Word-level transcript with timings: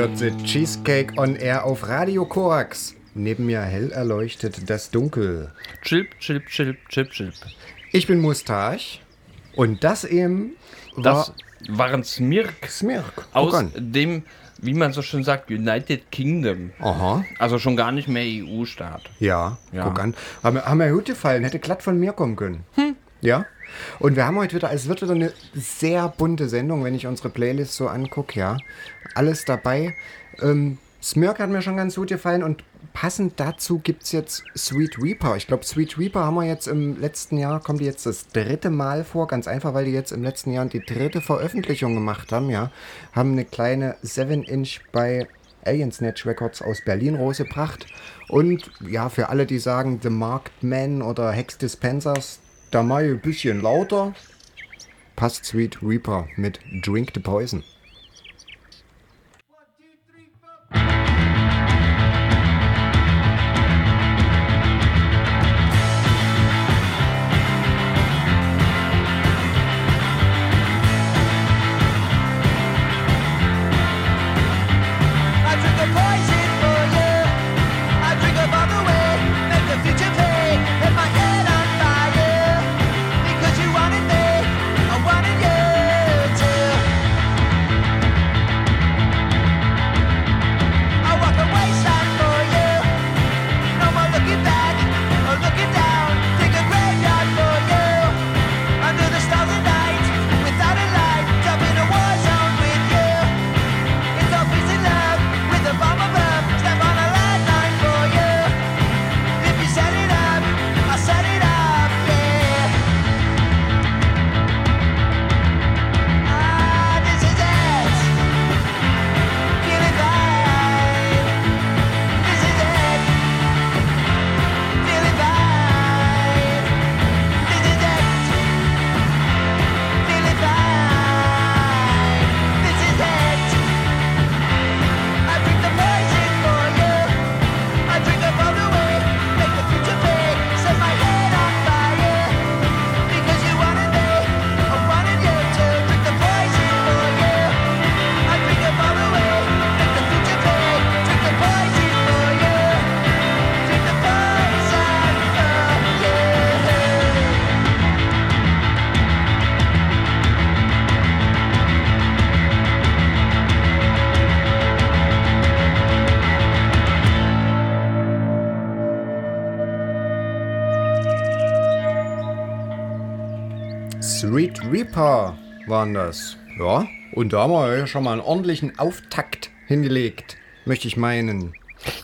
hört 0.00 0.16
The 0.16 0.30
Cheesecake 0.44 1.18
on 1.18 1.36
Air 1.36 1.64
auf 1.64 1.86
Radio 1.86 2.24
Korax. 2.24 2.94
Neben 3.14 3.44
mir 3.44 3.60
hell 3.60 3.92
erleuchtet 3.92 4.70
das 4.70 4.90
Dunkel. 4.90 5.52
Chilp, 5.82 6.18
chilp, 6.18 6.46
chilp, 6.46 6.78
chilp, 6.88 7.10
chilp. 7.10 7.34
Ich 7.92 8.06
bin 8.06 8.18
Mustache 8.18 9.00
und 9.56 9.84
das 9.84 10.04
eben 10.04 10.52
war 10.96 11.02
das 11.02 11.34
waren 11.68 12.02
Smirk. 12.02 12.66
Smirk. 12.66 13.26
Aus 13.34 13.62
dem, 13.76 14.22
wie 14.62 14.72
man 14.72 14.94
so 14.94 15.02
schön 15.02 15.22
sagt, 15.22 15.50
United 15.50 16.10
Kingdom. 16.10 16.70
Aha. 16.78 17.22
Also 17.38 17.58
schon 17.58 17.76
gar 17.76 17.92
nicht 17.92 18.08
mehr 18.08 18.24
EU-Staat. 18.24 19.02
Ja, 19.18 19.58
ja, 19.70 19.84
guck 19.84 20.00
an. 20.00 20.14
Haben, 20.42 20.64
haben 20.64 20.78
mir 20.78 20.92
gut 20.92 21.04
gefallen. 21.04 21.44
Hätte 21.44 21.58
glatt 21.58 21.82
von 21.82 22.00
mir 22.00 22.12
kommen 22.12 22.36
können. 22.36 22.64
Hm. 22.76 22.96
Ja. 23.20 23.44
Und 23.98 24.16
wir 24.16 24.26
haben 24.26 24.36
heute 24.36 24.56
wieder, 24.56 24.72
es 24.72 24.88
wird 24.88 25.02
wieder 25.02 25.14
eine 25.14 25.32
sehr 25.54 26.08
bunte 26.08 26.48
Sendung, 26.48 26.84
wenn 26.84 26.94
ich 26.94 27.06
unsere 27.06 27.28
Playlist 27.28 27.74
so 27.74 27.88
angucke, 27.88 28.40
ja. 28.40 28.56
Alles 29.14 29.44
dabei. 29.44 29.94
Ähm, 30.40 30.78
Smirk 31.02 31.38
hat 31.38 31.48
mir 31.48 31.62
schon 31.62 31.76
ganz 31.76 31.94
gut 31.94 32.08
gefallen 32.08 32.42
und 32.42 32.62
passend 32.92 33.40
dazu 33.40 33.78
gibt 33.78 34.02
es 34.02 34.12
jetzt 34.12 34.44
Sweet 34.56 34.98
Reaper. 34.98 35.36
Ich 35.36 35.46
glaube, 35.46 35.64
Sweet 35.64 35.98
Reaper 35.98 36.24
haben 36.24 36.34
wir 36.34 36.44
jetzt 36.44 36.68
im 36.68 37.00
letzten 37.00 37.38
Jahr, 37.38 37.60
kommt 37.60 37.80
die 37.80 37.86
jetzt 37.86 38.04
das 38.04 38.28
dritte 38.28 38.70
Mal 38.70 39.04
vor, 39.04 39.26
ganz 39.26 39.48
einfach, 39.48 39.72
weil 39.72 39.86
die 39.86 39.92
jetzt 39.92 40.12
im 40.12 40.22
letzten 40.22 40.52
Jahr 40.52 40.66
die 40.66 40.84
dritte 40.84 41.20
Veröffentlichung 41.20 41.94
gemacht 41.94 42.32
haben, 42.32 42.50
ja. 42.50 42.70
Haben 43.12 43.32
eine 43.32 43.44
kleine 43.44 43.96
7-Inch 44.04 44.80
bei 44.92 45.26
Alien 45.64 45.92
Snatch 45.92 46.26
Records 46.26 46.62
aus 46.62 46.82
Berlin 46.84 47.16
rausgebracht. 47.16 47.86
Und 48.28 48.70
ja, 48.86 49.08
für 49.08 49.28
alle, 49.28 49.46
die 49.46 49.58
sagen 49.58 50.00
The 50.02 50.10
Marked 50.10 50.62
Man 50.62 51.02
oder 51.02 51.32
Hex 51.32 51.58
Dispensers, 51.58 52.40
da 52.70 52.82
mal 52.82 53.04
ein 53.04 53.20
bisschen 53.20 53.62
lauter. 53.62 54.14
Passt 55.16 55.44
Sweet 55.44 55.82
Reaper 55.82 56.28
mit 56.36 56.60
Drink 56.82 57.10
the 57.14 57.20
Poison. 57.20 57.62
Waren 175.80 175.94
das. 175.94 176.36
Ja, 176.58 176.86
und 177.12 177.32
da 177.32 177.44
haben 177.44 177.52
wir 177.52 177.78
ja 177.78 177.86
schon 177.86 178.04
mal 178.04 178.12
einen 178.12 178.20
ordentlichen 178.20 178.78
Auftakt 178.78 179.50
hingelegt, 179.66 180.36
möchte 180.66 180.86
ich 180.86 180.98
meinen. 180.98 181.54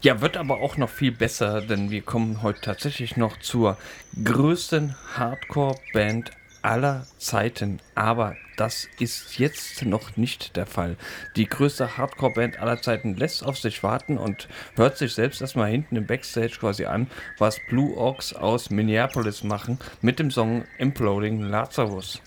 Ja, 0.01 0.23
wird 0.23 0.39
aber 0.39 0.63
auch 0.63 0.79
noch 0.79 0.89
viel 0.89 1.13
besser, 1.13 1.61
denn 1.61 1.91
wir 1.91 2.01
kommen 2.01 2.41
heute 2.41 2.63
tatsächlich 2.63 3.19
noch 3.19 3.39
zur 3.39 3.77
größten 4.25 4.97
Hardcore-Band 5.19 6.31
aller 6.63 7.07
Zeiten. 7.19 7.81
Aber 7.95 8.37
das 8.57 8.89
ist 8.99 9.39
jetzt 9.39 9.85
noch 9.85 10.17
nicht 10.17 10.57
der 10.57 10.65
Fall. 10.65 10.97
Die 11.37 11.47
größte 11.47 11.99
Hardcore-Band 11.99 12.59
aller 12.59 12.81
Zeiten 12.81 13.15
lässt 13.15 13.45
auf 13.45 13.59
sich 13.59 13.83
warten 13.83 14.17
und 14.17 14.49
hört 14.77 14.97
sich 14.97 15.13
selbst 15.13 15.43
erstmal 15.43 15.71
hinten 15.71 15.97
im 15.97 16.07
Backstage 16.07 16.57
quasi 16.59 16.87
an, 16.87 17.09
was 17.37 17.61
Blue 17.69 17.95
Ox 17.99 18.33
aus 18.33 18.71
Minneapolis 18.71 19.45
machen 19.45 19.79
mit 20.01 20.19
dem 20.19 20.31
Song 20.31 20.65
Imploding 20.79 21.43
Lazarus. 21.43 22.23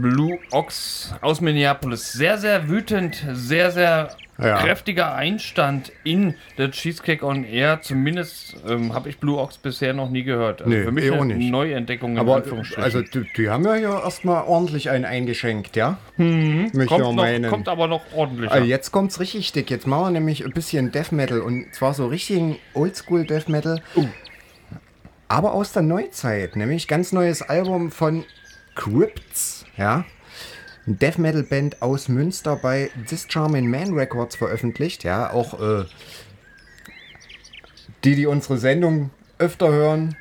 Blue 0.00 0.38
Ox 0.50 1.14
aus 1.20 1.40
Minneapolis. 1.40 2.12
Sehr, 2.12 2.38
sehr 2.38 2.68
wütend, 2.68 3.24
sehr, 3.32 3.70
sehr 3.70 4.08
Ja. 4.38 4.58
kräftiger 4.58 5.14
Einstand 5.14 5.92
in 6.02 6.34
der 6.58 6.70
Cheesecake 6.72 7.24
on 7.24 7.44
Air. 7.44 7.80
Zumindest 7.82 8.56
ähm, 8.68 8.92
habe 8.92 9.08
ich 9.08 9.18
Blue 9.18 9.38
Ox 9.38 9.58
bisher 9.58 9.94
noch 9.94 10.10
nie 10.10 10.24
gehört. 10.24 10.62
Also 10.62 10.74
Nee, 10.74 10.82
für 10.82 10.90
mich 10.92 11.04
eh 11.04 11.10
auch 11.12 11.24
nicht. 11.24 11.50
Neuentdeckung 11.50 12.12
in 12.12 12.18
Aber 12.18 12.36
Anführungsstrichen. 12.36 12.82
also 12.82 13.02
die, 13.02 13.24
die 13.36 13.48
haben 13.48 13.64
ja 13.64 13.74
hier 13.74 13.90
erstmal 14.04 14.42
ordentlich 14.44 14.90
einen 14.90 15.04
eingeschenkt, 15.04 15.76
ja? 15.76 15.98
Ich 16.18 16.86
kommt, 16.86 17.14
noch, 17.16 17.48
kommt 17.50 17.68
aber 17.68 17.86
noch 17.86 18.02
ordentlicher. 18.14 18.52
Also 18.52 18.66
jetzt 18.66 18.90
kommt's 18.90 19.20
richtig 19.20 19.52
dick. 19.52 19.70
Jetzt 19.70 19.86
machen 19.86 20.06
wir 20.06 20.10
nämlich 20.10 20.44
ein 20.44 20.52
bisschen 20.52 20.90
Death 20.90 21.12
Metal 21.12 21.40
und 21.40 21.72
zwar 21.74 21.94
so 21.94 22.06
richtigen 22.08 22.56
Oldschool 22.74 23.24
Death 23.26 23.48
Metal. 23.48 23.80
Aber 25.28 25.54
aus 25.54 25.72
der 25.72 25.82
Neuzeit, 25.82 26.54
nämlich 26.56 26.86
ganz 26.88 27.12
neues 27.12 27.40
Album 27.42 27.90
von 27.90 28.24
Crypts, 28.74 29.64
ja. 29.76 30.04
Ein 30.86 30.98
Death 30.98 31.18
Metal 31.18 31.42
Band 31.42 31.80
aus 31.80 32.08
Münster 32.08 32.56
bei 32.56 32.90
This 33.08 33.26
Charming 33.28 33.70
Man 33.70 33.94
Records 33.94 34.36
veröffentlicht, 34.36 35.04
ja. 35.04 35.32
Auch 35.32 35.60
äh, 35.60 35.84
die, 38.04 38.16
die 38.16 38.26
unsere 38.26 38.58
Sendung 38.58 39.10
öfter 39.38 39.72
hören, 39.72 40.16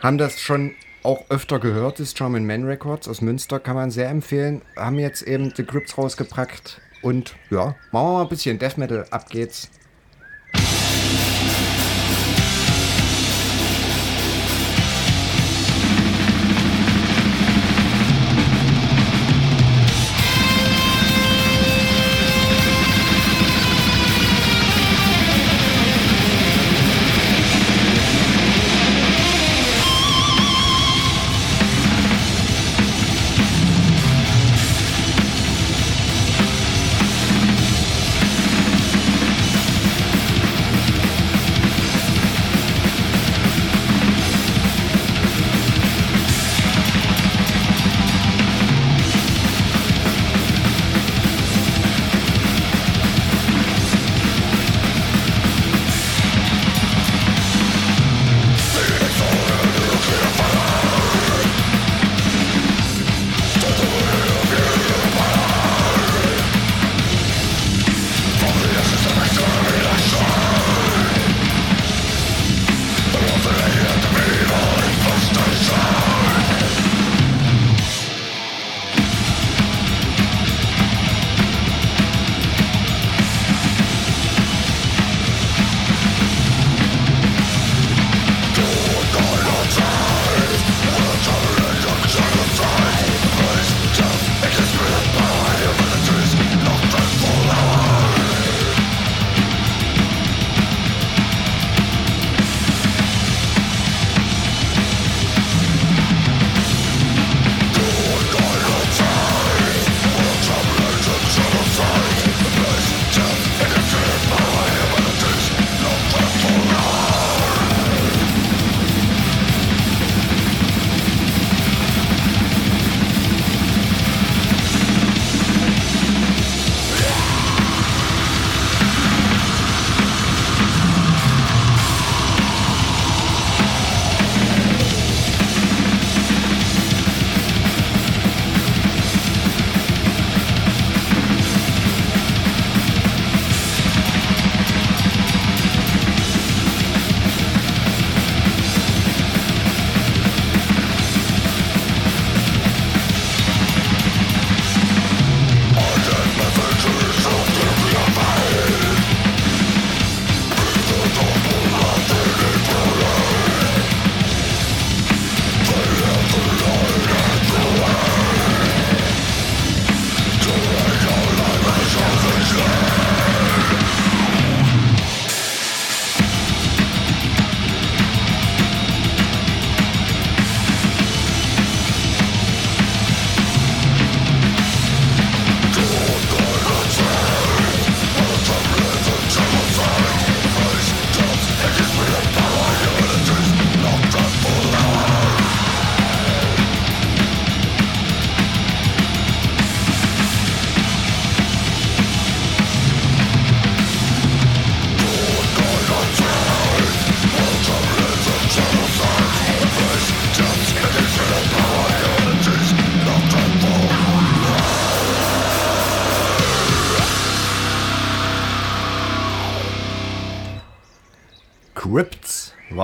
haben 0.00 0.18
das 0.18 0.40
schon 0.40 0.74
auch 1.02 1.28
öfter 1.30 1.58
gehört, 1.58 1.98
das 1.98 2.16
Charming 2.16 2.46
Man 2.46 2.64
Records 2.64 3.08
aus 3.08 3.20
Münster, 3.20 3.58
kann 3.58 3.74
man 3.74 3.90
sehr 3.90 4.08
empfehlen. 4.08 4.62
Haben 4.76 4.98
jetzt 4.98 5.22
eben 5.22 5.52
The 5.54 5.64
Crypts 5.64 5.96
rausgepackt 5.96 6.80
und 7.02 7.34
ja, 7.50 7.74
machen 7.90 8.06
wir 8.06 8.12
mal 8.12 8.22
ein 8.22 8.28
bisschen 8.28 8.58
Death 8.58 8.78
Metal, 8.78 9.06
ab 9.10 9.28
geht's. 9.30 9.70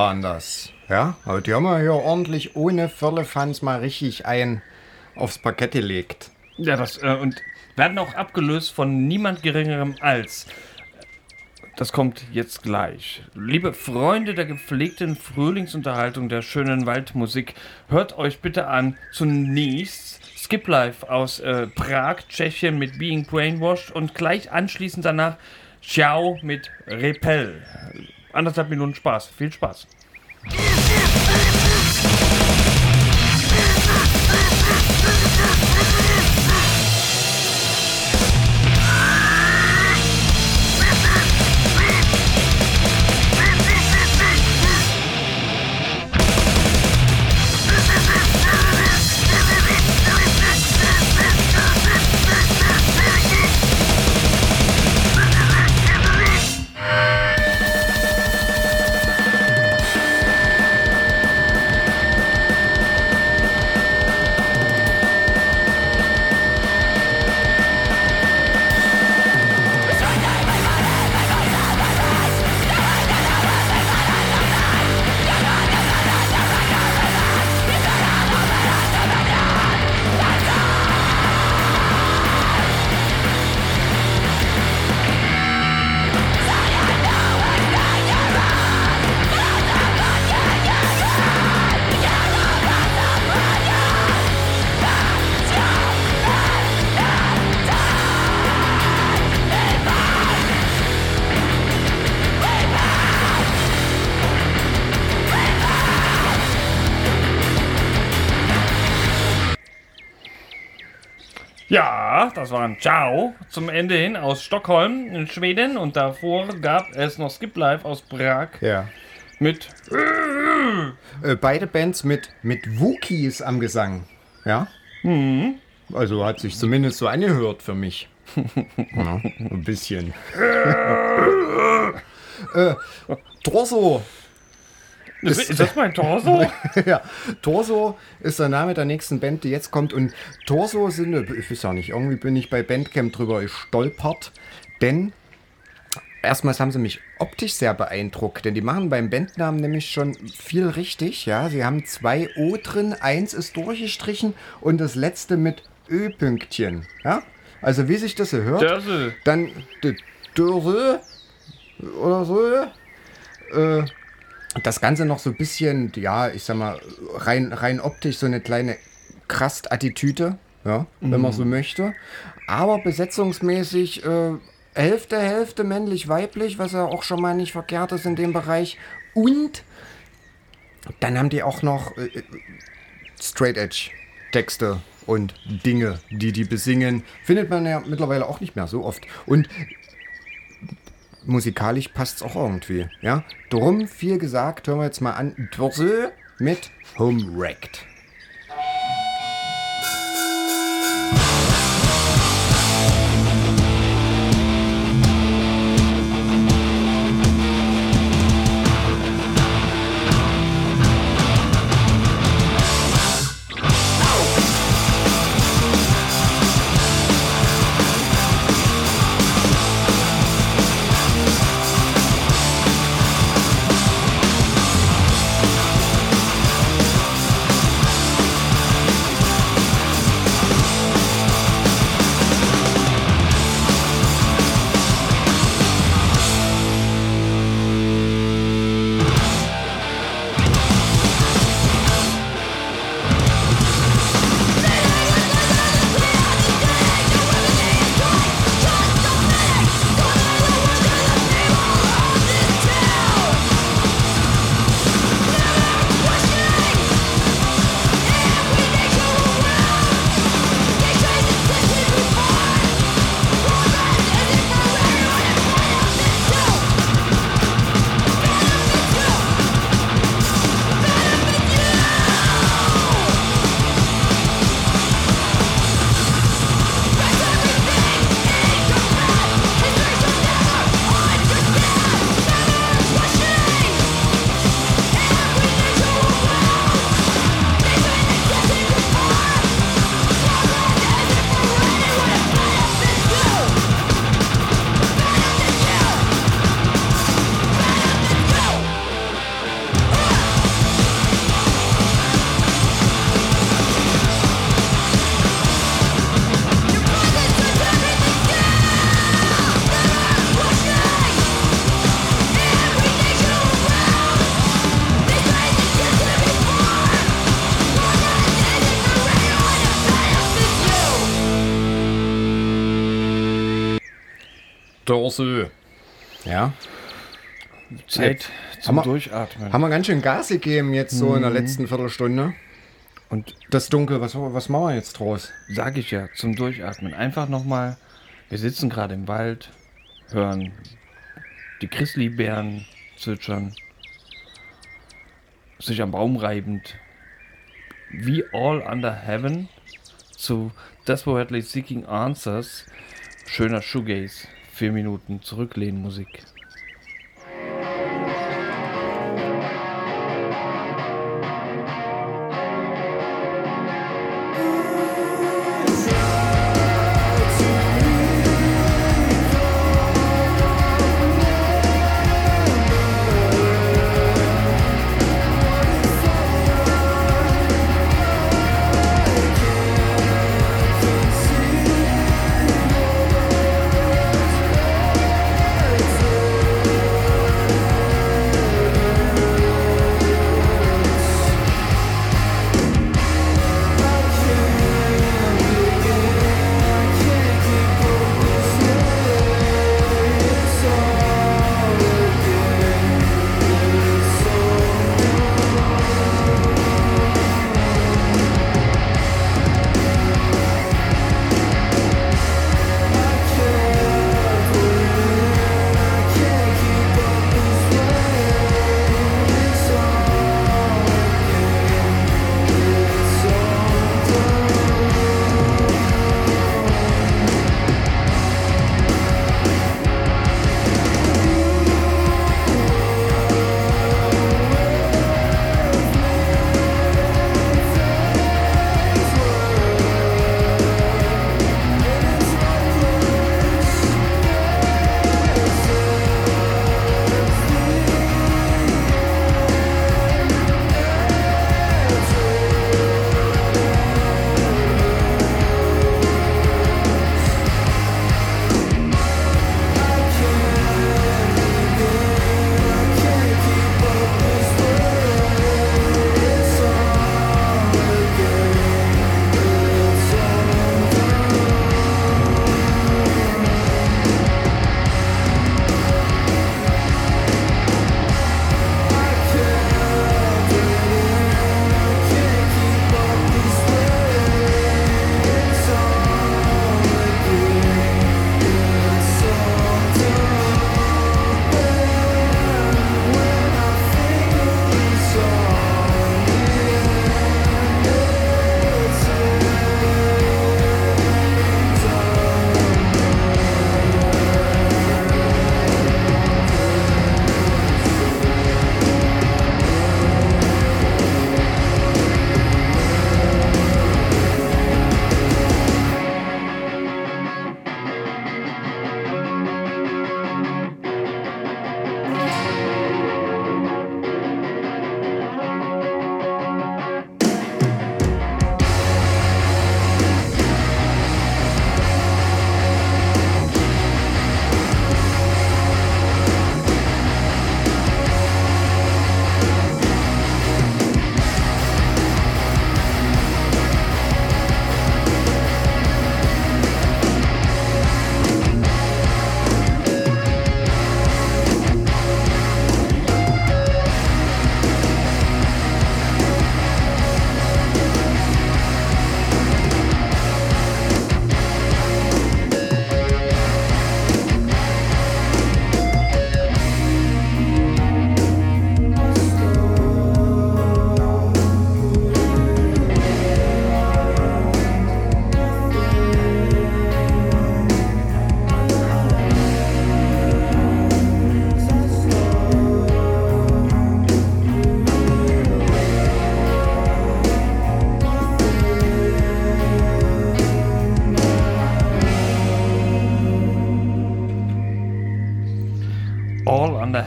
Waren 0.07 0.23
das. 0.23 0.71
Ja, 0.89 1.17
aber 1.25 1.41
die 1.41 1.53
haben 1.53 1.65
wir 1.65 1.81
hier 1.81 1.95
ordentlich 1.95 2.55
ohne 2.55 2.89
Firlefanz 2.89 3.61
mal 3.61 3.81
richtig 3.81 4.25
ein 4.25 4.63
aufs 5.17 5.39
Parkett 5.39 5.73
gelegt. 5.73 6.31
Ja, 6.59 6.77
das, 6.77 7.03
äh, 7.03 7.17
und 7.21 7.43
werden 7.75 7.99
auch 7.99 8.15
abgelöst 8.15 8.73
von 8.73 9.09
niemand 9.09 9.43
geringerem 9.43 9.97
als. 9.99 10.47
Das 11.75 11.93
kommt 11.93 12.23
jetzt 12.33 12.63
gleich. 12.63 13.23
Liebe 13.35 13.75
Freunde 13.75 14.35
der 14.35 14.45
gepflegten 14.45 15.17
Frühlingsunterhaltung 15.17 16.29
der 16.29 16.43
schönen 16.43 16.87
Waldmusik, 16.87 17.55
hört 17.89 18.17
euch 18.17 18.39
bitte 18.39 18.69
an 18.69 18.97
zunächst 19.13 20.21
Skip 20.39 20.69
Life 20.69 21.11
aus 21.11 21.41
äh, 21.41 21.67
Prag, 21.67 22.19
Tschechien 22.29 22.79
mit 22.79 22.97
Being 23.01 23.27
Brainwashed 23.27 23.91
und 23.91 24.15
gleich 24.15 24.53
anschließend 24.53 25.05
danach 25.05 25.37
Ciao 25.83 26.39
mit 26.43 26.71
Repel. 26.87 27.61
Anderthalb 28.33 28.71
Minuten 28.71 28.95
Spaß. 28.95 29.27
Viel 29.29 29.51
Spaß. 29.51 29.89
This 30.51 30.61
is 30.61 31.27
the 31.27 31.46
das 112.37 112.51
war 112.51 112.63
ein 112.63 112.79
Ciao 112.81 113.35
zum 113.49 113.69
Ende 113.69 113.97
hin 113.97 114.17
aus 114.17 114.43
Stockholm 114.43 115.09
in 115.09 115.27
Schweden 115.27 115.77
und 115.79 115.97
davor 115.97 116.47
gab 116.61 116.95
es 116.95 117.19
noch 117.19 117.31
Skip 117.31 117.57
Live 117.57 117.85
aus 117.85 118.03
Prag 118.03 118.49
Ja. 118.61 118.89
mit 119.39 119.69
Äh, 121.23 121.37
beide 121.37 121.67
Bands 121.67 122.05
mit, 122.05 122.29
mit 122.43 122.79
Wookies 122.79 123.41
am 123.41 123.59
Gesang. 123.61 124.05
Ja? 124.45 124.67
Also 125.93 126.25
hat 126.25 126.41
sich 126.41 126.57
zumindest 126.59 126.99
so 126.99 127.07
angehört 127.09 127.63
für 127.63 127.75
mich. 127.75 128.09
ja, 128.37 129.21
ein 129.39 129.63
bisschen. 129.65 130.13
äh, 132.55 132.75
Torso. 133.45 134.03
Ist, 135.27 135.51
ist 135.51 135.61
das 135.61 135.75
mein 135.77 135.93
Torso? 135.95 136.47
ja, 136.87 137.03
Torso 137.43 137.97
ist 138.21 138.39
der 138.39 138.49
Name 138.49 138.75
der 138.75 138.85
nächsten 138.85 139.21
Band, 139.21 139.45
die 139.45 139.51
jetzt 139.51 139.71
kommt. 139.71 139.93
Und 139.93 140.13
Torso 140.47 140.91
sind, 140.91 141.31
ich 141.31 141.51
weiß 141.51 141.63
ja 141.63 141.73
nicht, 141.73 141.91
irgendwie 141.91 142.17
bin 142.17 142.37
ich 142.37 142.51
bei 142.51 142.63
Bandcamp 142.63 143.13
drüber 143.13 143.41
gestolpert. 143.41 144.33
Denn 144.81 145.13
erstmals 146.23 146.61
haben 146.61 146.73
sie 146.73 146.79
mich 146.79 147.01
optisch 147.19 147.55
sehr 147.55 147.75
beeindruckt. 147.75 148.45
Denn 148.45 148.55
die 148.55 148.61
machen 148.61 148.91
beim 148.91 149.11
Bandnamen 149.11 149.61
nämlich 149.61 149.91
schon 149.91 150.15
viel 150.15 150.69
richtig. 150.69 151.27
Ja, 151.27 151.49
sie 151.49 151.65
haben 151.65 151.85
zwei 151.87 152.29
O 152.37 152.57
drin, 152.63 152.95
eins 152.99 153.35
ist 153.35 153.57
durchgestrichen 153.57 154.35
und 154.61 154.79
das 154.79 154.95
letzte 154.95 155.37
mit 155.37 155.63
Ö-Pünktchen. 155.89 156.87
Ja, 157.05 157.23
also 157.63 157.89
wie 157.89 157.97
sich 157.97 158.15
das 158.15 158.31
so 158.31 158.39
hört. 158.39 158.63
Dörse. 158.63 159.15
Dann 159.25 159.51
die 159.83 159.97
Dürre 160.37 161.01
oder 162.01 162.25
so. 162.25 162.41
Äh, 163.53 163.85
das 164.63 164.81
Ganze 164.81 165.05
noch 165.05 165.19
so 165.19 165.31
ein 165.31 165.37
bisschen, 165.37 165.93
ja, 165.97 166.29
ich 166.31 166.45
sag 166.45 166.57
mal, 166.57 166.81
rein, 167.15 167.53
rein 167.53 167.81
optisch 167.81 168.19
so 168.19 168.27
eine 168.27 168.41
kleine 168.41 168.77
Krast-Attitüde, 169.29 170.39
ja, 170.65 170.87
wenn 171.01 171.21
man 171.21 171.33
so 171.33 171.45
möchte. 171.45 171.95
Aber 172.47 172.79
besetzungsmäßig 172.79 174.05
äh, 174.05 174.33
Hälfte, 174.75 175.19
Hälfte 175.19 175.65
männlich-weiblich, 175.65 176.59
was 176.59 176.73
ja 176.73 176.85
auch 176.85 177.03
schon 177.03 177.21
mal 177.21 177.35
nicht 177.35 177.53
verkehrt 177.53 177.93
ist 177.93 178.07
in 178.07 178.17
dem 178.17 178.33
Bereich. 178.33 178.79
Und 179.15 179.65
dann 181.01 181.19
haben 181.19 181.31
die 181.31 181.43
auch 181.43 181.63
noch 181.63 181.97
äh, 181.97 182.23
Straight 183.21 183.57
Edge 183.57 183.91
Texte 184.33 184.81
und 185.07 185.35
Dinge, 185.47 185.99
die 186.11 186.33
die 186.33 186.45
besingen. 186.45 187.05
Findet 187.25 187.49
man 187.49 187.65
ja 187.65 187.83
mittlerweile 187.87 188.27
auch 188.27 188.41
nicht 188.41 188.57
mehr 188.57 188.67
so 188.67 188.85
oft. 188.85 189.07
Und 189.25 189.49
musikalisch 191.27 191.89
passt 191.89 192.17
es 192.17 192.23
auch 192.23 192.37
irgendwie. 192.37 192.87
Ja? 193.01 193.25
Drum, 193.51 193.89
viel 193.89 194.19
gesagt, 194.19 194.69
hören 194.69 194.79
wir 194.79 194.85
jetzt 194.85 195.01
mal 195.01 195.13
an. 195.13 195.49
Dorsö 195.57 196.09
mit 196.39 196.71
Home 196.99 197.23
Wrecked. 197.37 197.85
Dorsey. 325.11 325.47
Ja. 326.25 326.53
Zeit 327.89 328.29
zum 328.61 328.69
Haben 328.69 328.77
wir- 328.77 328.83
Durchatmen. 328.83 329.53
Haben 329.53 329.61
wir 329.61 329.69
ganz 329.71 329.87
schön 329.87 330.03
Gas 330.03 330.29
gegeben 330.29 330.75
jetzt 330.75 330.93
so 330.97 331.15
in 331.15 331.23
der 331.23 331.31
letzten 331.31 331.69
Viertelstunde. 331.69 332.35
Und 333.09 333.37
Das 333.51 333.69
Dunkel, 333.69 334.01
was, 334.01 334.15
was 334.17 334.49
machen 334.49 334.65
wir 334.69 334.75
jetzt 334.75 334.95
draus? 334.99 335.33
sage 335.49 335.79
ich 335.81 335.91
ja, 335.93 336.09
zum 336.17 336.35
Durchatmen. 336.35 336.93
Einfach 336.95 337.29
nochmal, 337.29 337.77
wir 338.29 338.39
sitzen 338.39 338.69
gerade 338.69 338.95
im 338.95 339.07
Wald, 339.07 339.51
hören 340.11 340.53
die 341.63 341.69
Chrislibären 341.69 342.67
zwitschern, 342.99 343.55
sich 345.61 345.81
am 345.83 345.93
Baum 345.93 346.17
reibend. 346.17 346.75
Wie 347.91 348.25
All 348.33 348.61
Under 348.63 348.93
Heaven 348.95 349.49
zu 350.17 350.51
Desperately 350.89 351.41
Seeking 351.43 351.87
Answers. 351.87 352.67
Schöner 353.29 353.63
Shoegaze. 353.63 354.27
Vier 354.57 354.73
Minuten 354.73 355.21
zurücklehnen 355.21 355.83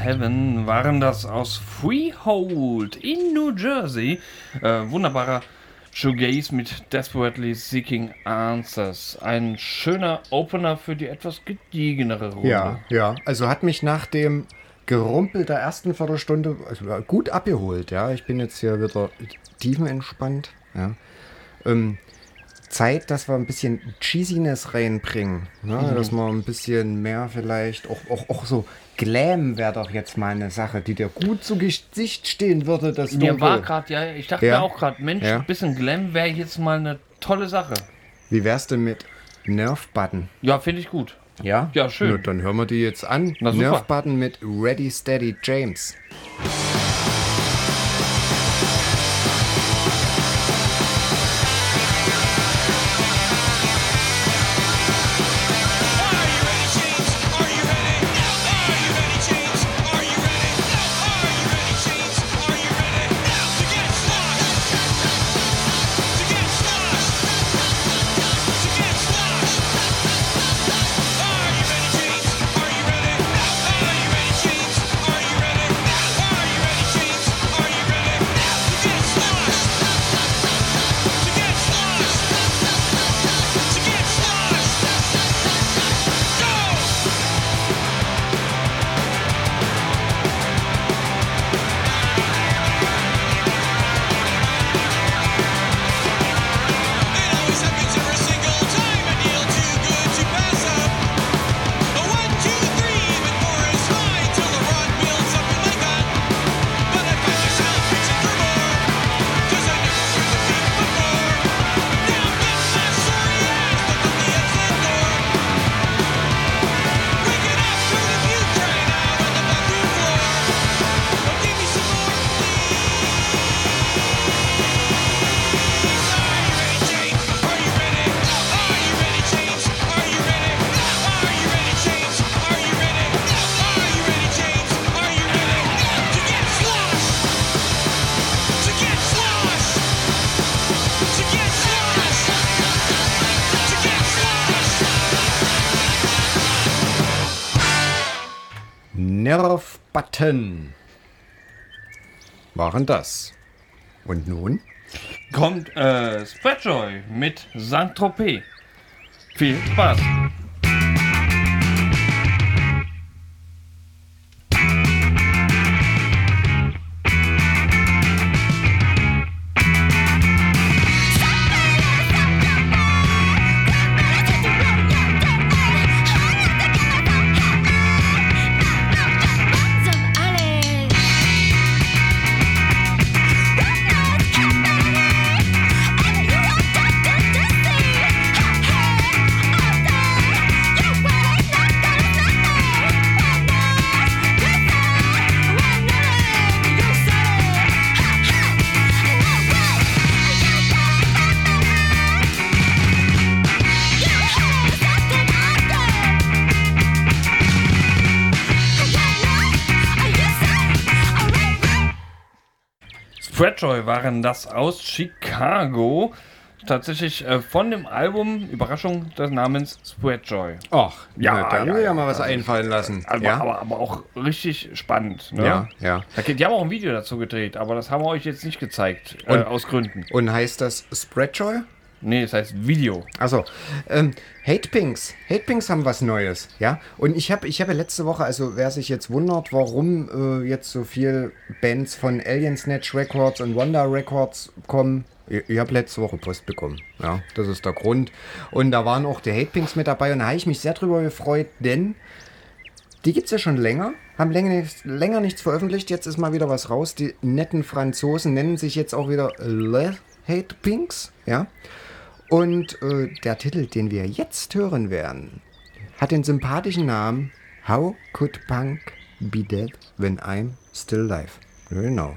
Heaven 0.10 0.66
waren 0.66 1.00
das 1.00 1.28
aus 1.28 1.58
Freehold 1.58 2.96
in 2.96 3.32
New 3.32 3.52
Jersey. 3.56 4.20
Äh, 4.60 4.90
wunderbarer 4.90 5.42
Shoegaze 5.92 6.56
mit 6.56 6.92
Desperately 6.92 7.54
Seeking 7.54 8.16
Answers. 8.24 9.20
Ein 9.22 9.60
schöner 9.60 10.22
Opener 10.32 10.78
für 10.78 10.96
die 10.96 11.08
etwas 11.08 11.46
gediegenere 11.46 12.34
Runde. 12.34 12.50
Ja, 12.50 12.80
ja. 12.90 13.16
Also 13.26 13.48
hat 13.48 13.62
mich 13.62 13.84
nach 13.84 14.08
dem 14.08 14.48
Gerumpel 14.88 15.46
der 15.46 15.60
ersten 15.60 15.94
Viertelstunde 15.94 16.58
also 16.68 16.86
gut 17.06 17.30
abgeholt. 17.30 17.92
Ja, 17.92 18.10
ich 18.10 18.26
bin 18.26 18.40
jetzt 18.40 18.58
hier 18.58 18.82
wieder 18.82 19.12
tiefenentspannt. 19.60 20.50
Ja. 20.74 20.96
Ähm, 21.68 22.00
Zeit, 22.70 23.10
dass 23.12 23.28
wir 23.28 23.36
ein 23.36 23.46
bisschen 23.46 23.82
Cheesiness 24.00 24.74
reinbringen. 24.74 25.48
Ne? 25.64 25.94
Dass 25.96 26.12
wir 26.12 26.28
ein 26.28 26.44
bisschen 26.44 27.02
mehr 27.02 27.30
vielleicht, 27.34 27.90
auch, 27.90 28.00
auch, 28.10 28.30
auch 28.30 28.46
so 28.46 28.66
Glam 28.98 29.58
wäre 29.58 29.74
doch 29.74 29.90
jetzt 29.92 30.18
mal 30.18 30.30
eine 30.32 30.52
Sache, 30.52 30.82
die 30.82 30.94
dir 30.94 31.08
gut 31.10 31.44
zu 31.44 31.58
Gesicht 31.58 32.28
stehen 32.28 32.68
würde. 32.68 32.92
Das 32.94 33.14
Mir 33.14 33.40
war 33.40 33.62
gerade, 33.62 33.94
ja, 33.94 34.12
ich 34.12 34.28
dachte 34.28 34.46
Ja. 34.46 34.60
mir 34.60 34.64
auch 34.64 34.76
gerade, 34.78 35.02
Mensch, 35.02 35.24
Ja. 35.26 35.38
ein 35.38 35.46
bisschen 35.46 35.76
Glam 35.76 36.14
wäre 36.14 36.28
jetzt 36.28 36.60
mal 36.60 36.78
eine 36.80 37.00
tolle 37.20 37.48
Sache. 37.50 37.74
Wie 38.30 38.44
wär's 38.44 38.68
denn 38.68 38.84
mit 38.84 39.06
Nerf 39.46 39.88
Button? 39.90 40.30
Ja, 40.42 40.60
finde 40.60 40.82
ich 40.82 40.90
gut. 40.90 41.16
Ja? 41.42 41.70
Ja, 41.74 41.90
schön. 41.90 42.12
Na, 42.12 42.18
dann 42.18 42.42
hören 42.42 42.58
wir 42.58 42.66
die 42.66 42.82
jetzt 42.82 43.06
an. 43.06 43.36
Na, 43.40 43.52
super. 43.52 43.64
Nerf 43.72 43.84
Button 43.84 44.18
mit 44.18 44.38
Ready 44.44 44.92
Steady 44.92 45.36
James. 45.42 45.96
Button. 150.20 150.74
Waren 152.54 152.86
das. 152.86 153.32
Und 154.04 154.28
nun? 154.28 154.60
Kommt 155.32 155.74
äh, 155.78 156.26
Spreadjoy 156.26 157.04
mit 157.10 157.48
Saint-Tropez. 157.56 158.44
Viel 159.36 159.58
Spaß. 159.72 159.98
Waren 214.10 214.22
das 214.24 214.48
aus 214.48 214.82
Chicago. 214.82 216.14
Tatsächlich 216.68 217.26
äh, 217.26 217.40
von 217.42 217.72
dem 217.72 217.86
Album, 217.86 218.50
Überraschung 218.52 219.14
des 219.16 219.30
Namens 219.32 219.80
Spreadjoy. 219.86 220.56
Ach, 220.72 220.94
Ja, 221.16 221.48
da 221.50 221.60
haben 221.60 221.68
wir 221.68 221.76
ja 221.76 221.82
ja. 221.86 221.94
mal 221.94 222.06
was 222.08 222.20
einfallen 222.20 222.68
lassen. 222.68 223.06
Aber, 223.08 223.24
ja? 223.24 223.40
aber, 223.40 223.62
aber 223.62 223.80
auch 223.80 224.04
richtig 224.16 224.70
spannend. 224.74 225.32
Ne? 225.32 225.46
ja, 225.46 225.68
ja. 225.80 226.04
Die 226.28 226.44
haben 226.44 226.52
auch 226.54 226.64
ein 226.64 226.70
Video 226.70 226.92
dazu 226.92 227.18
gedreht, 227.18 227.56
aber 227.56 227.76
das 227.76 227.90
haben 227.92 228.04
wir 228.04 228.08
euch 228.10 228.26
jetzt 228.26 228.44
nicht 228.44 228.60
gezeigt. 228.60 229.16
Äh, 229.26 229.36
Und- 229.36 229.44
aus 229.48 229.68
Gründen. 229.68 230.06
Und 230.12 230.32
heißt 230.34 230.60
das 230.60 230.86
Spreadjoy? 230.92 231.60
Nee, 232.02 232.22
das 232.22 232.34
heißt 232.34 232.66
Video. 232.68 233.06
Also, 233.18 233.44
ähm, 233.90 234.12
Hate 234.46 234.70
Pinks. 234.70 235.14
Hate 235.30 235.44
Pinks 235.44 235.70
haben 235.70 235.84
was 235.86 236.02
Neues, 236.02 236.48
ja. 236.60 236.80
Und 236.98 237.16
ich 237.18 237.32
habe 237.32 237.48
ich 237.48 237.62
hab 237.62 237.68
letzte 237.74 238.06
Woche, 238.06 238.24
also 238.24 238.56
wer 238.56 238.72
sich 238.72 238.88
jetzt 238.90 239.10
wundert, 239.10 239.52
warum 239.52 240.44
äh, 240.44 240.48
jetzt 240.48 240.72
so 240.72 240.84
viel 240.86 241.32
Bands 241.62 241.96
von 241.96 242.22
Alien 242.22 242.56
Snatch 242.58 242.96
Records 242.96 243.42
und 243.42 243.56
Wonder 243.56 243.92
Records 243.92 244.52
kommen, 244.68 245.04
ich, 245.28 245.44
ich 245.50 245.60
habe 245.60 245.74
letzte 245.74 246.02
Woche 246.02 246.18
Post 246.18 246.46
bekommen. 246.46 246.80
Ja, 247.02 247.22
das 247.36 247.48
ist 247.48 247.66
der 247.66 247.74
Grund. 247.74 248.12
Und 248.52 248.72
da 248.72 248.86
waren 248.86 249.06
auch 249.06 249.20
die 249.20 249.32
Hate 249.34 249.48
Pinks 249.52 249.76
mit 249.76 249.88
dabei 249.88 250.14
und 250.14 250.20
da 250.20 250.28
habe 250.28 250.38
ich 250.38 250.48
mich 250.48 250.60
sehr 250.60 250.74
drüber 250.74 251.02
gefreut, 251.02 251.48
denn 251.60 251.96
die 253.06 253.14
gibt 253.14 253.26
es 253.26 253.32
ja 253.32 253.38
schon 253.40 253.58
länger, 253.58 253.94
haben 254.18 254.32
länger, 254.32 254.50
nichts- 254.50 254.84
länger 254.86 255.20
nichts 255.22 255.42
veröffentlicht. 255.42 255.90
Jetzt 255.90 256.06
ist 256.06 256.18
mal 256.18 256.34
wieder 256.34 256.50
was 256.50 256.70
raus. 256.70 256.96
Die 256.96 257.14
netten 257.22 257.64
Franzosen 257.64 258.34
nennen 258.34 258.58
sich 258.58 258.76
jetzt 258.76 258.94
auch 258.96 259.10
wieder 259.10 259.34
Le 259.38 259.96
Hate 260.28 260.56
Pinks, 260.62 261.12
ja. 261.26 261.48
Und 262.30 262.80
äh, 262.84 263.08
der 263.24 263.38
Titel, 263.40 263.66
den 263.66 263.90
wir 263.90 264.06
jetzt 264.06 264.54
hören 264.54 264.92
werden, 264.92 265.42
hat 266.00 266.12
den 266.12 266.24
sympathischen 266.24 266.86
Namen 266.86 267.32
How 267.68 267.96
Could 268.14 268.40
Punk 268.48 268.80
Be 269.20 269.44
Dead 269.44 269.72
When 269.98 270.20
I'm 270.20 270.52
Still 270.74 271.02
Live? 271.02 271.40
Genau. 271.70 272.16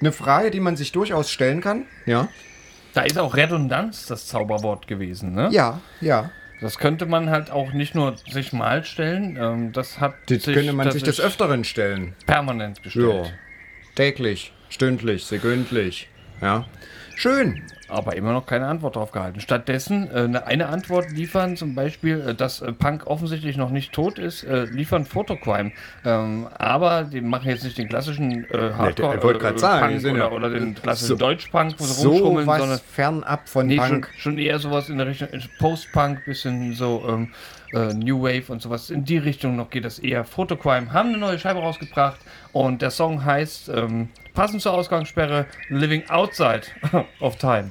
Eine 0.00 0.08
ne 0.08 0.12
Frage, 0.12 0.50
die 0.50 0.60
man 0.60 0.76
sich 0.76 0.92
durchaus 0.92 1.30
stellen 1.30 1.60
kann. 1.60 1.84
Ja. 2.06 2.28
Da 2.94 3.02
ist 3.02 3.18
auch 3.18 3.36
Redundanz 3.36 4.06
das 4.06 4.26
Zauberwort 4.26 4.86
gewesen, 4.86 5.32
ne? 5.34 5.48
Ja, 5.52 5.80
ja. 6.00 6.30
Das 6.60 6.76
könnte 6.78 7.06
man 7.06 7.30
halt 7.30 7.50
auch 7.50 7.72
nicht 7.72 7.94
nur 7.94 8.16
sich 8.30 8.52
mal 8.52 8.84
stellen, 8.84 9.38
ähm, 9.40 9.72
das 9.72 9.98
hat 10.00 10.14
Das 10.26 10.42
sich 10.42 10.54
könnte 10.54 10.72
man 10.72 10.90
sich 10.90 11.02
des 11.02 11.20
Öfteren 11.20 11.64
stellen. 11.64 12.14
permanent 12.26 12.78
Ja. 12.78 12.82
gestellt. 12.84 13.34
Täglich, 13.94 14.52
stündlich, 14.68 15.24
sekündlich. 15.24 16.08
Ja. 16.42 16.66
Schön. 17.16 17.62
Aber 17.90 18.16
immer 18.16 18.32
noch 18.32 18.46
keine 18.46 18.66
Antwort 18.66 18.96
darauf 18.96 19.10
gehalten. 19.12 19.40
Stattdessen 19.40 20.08
äh, 20.10 20.20
eine, 20.20 20.46
eine 20.46 20.68
Antwort 20.68 21.10
liefern, 21.12 21.56
zum 21.56 21.74
Beispiel, 21.74 22.20
äh, 22.20 22.34
dass 22.34 22.60
äh, 22.62 22.72
Punk 22.72 23.06
offensichtlich 23.06 23.56
noch 23.56 23.70
nicht 23.70 23.92
tot 23.92 24.18
ist, 24.18 24.44
äh, 24.44 24.64
liefern 24.64 25.04
Photocrime. 25.04 25.72
Ähm, 26.04 26.48
aber 26.58 27.04
die 27.04 27.20
machen 27.20 27.48
jetzt 27.48 27.64
nicht 27.64 27.78
den 27.78 27.88
klassischen 27.88 28.44
äh, 28.50 28.72
Hardcore 28.76 29.16
ich 29.16 29.22
wollte 29.22 29.38
grad 29.40 29.58
sagen, 29.58 30.00
Punk 30.00 30.14
oder, 30.14 30.32
oder 30.32 30.50
den 30.50 30.74
klassischen 30.74 31.08
so- 31.08 31.16
Deutsch-Punk, 31.16 31.74
wo 31.78 31.84
sie 31.84 31.94
So 31.94 32.10
rumschummeln, 32.10 32.46
was 32.46 32.58
sondern 32.58 32.78
fernab 32.78 33.48
von 33.48 33.66
nee, 33.66 33.76
schon, 33.76 33.88
Punk. 33.88 34.08
schon 34.16 34.38
eher 34.38 34.58
sowas 34.58 34.88
in 34.88 34.98
der 34.98 35.06
Richtung 35.06 35.28
äh, 35.28 35.40
Post-Punk, 35.58 36.24
bisschen 36.24 36.74
so 36.74 37.04
ähm, 37.08 37.32
äh, 37.72 37.92
New 37.94 38.22
Wave 38.22 38.50
und 38.52 38.62
sowas. 38.62 38.90
In 38.90 39.04
die 39.04 39.18
Richtung 39.18 39.56
noch 39.56 39.70
geht 39.70 39.84
das 39.84 39.98
eher. 39.98 40.24
Photocrime 40.24 40.92
haben 40.92 41.10
eine 41.10 41.18
neue 41.18 41.38
Scheibe 41.38 41.60
rausgebracht 41.60 42.18
und 42.52 42.82
der 42.82 42.90
Song 42.90 43.24
heißt, 43.24 43.68
ähm, 43.68 44.08
passend 44.34 44.62
zur 44.62 44.72
Ausgangssperre, 44.74 45.46
Living 45.68 46.08
Outside 46.08 46.62
of 47.20 47.36
Time. 47.36 47.70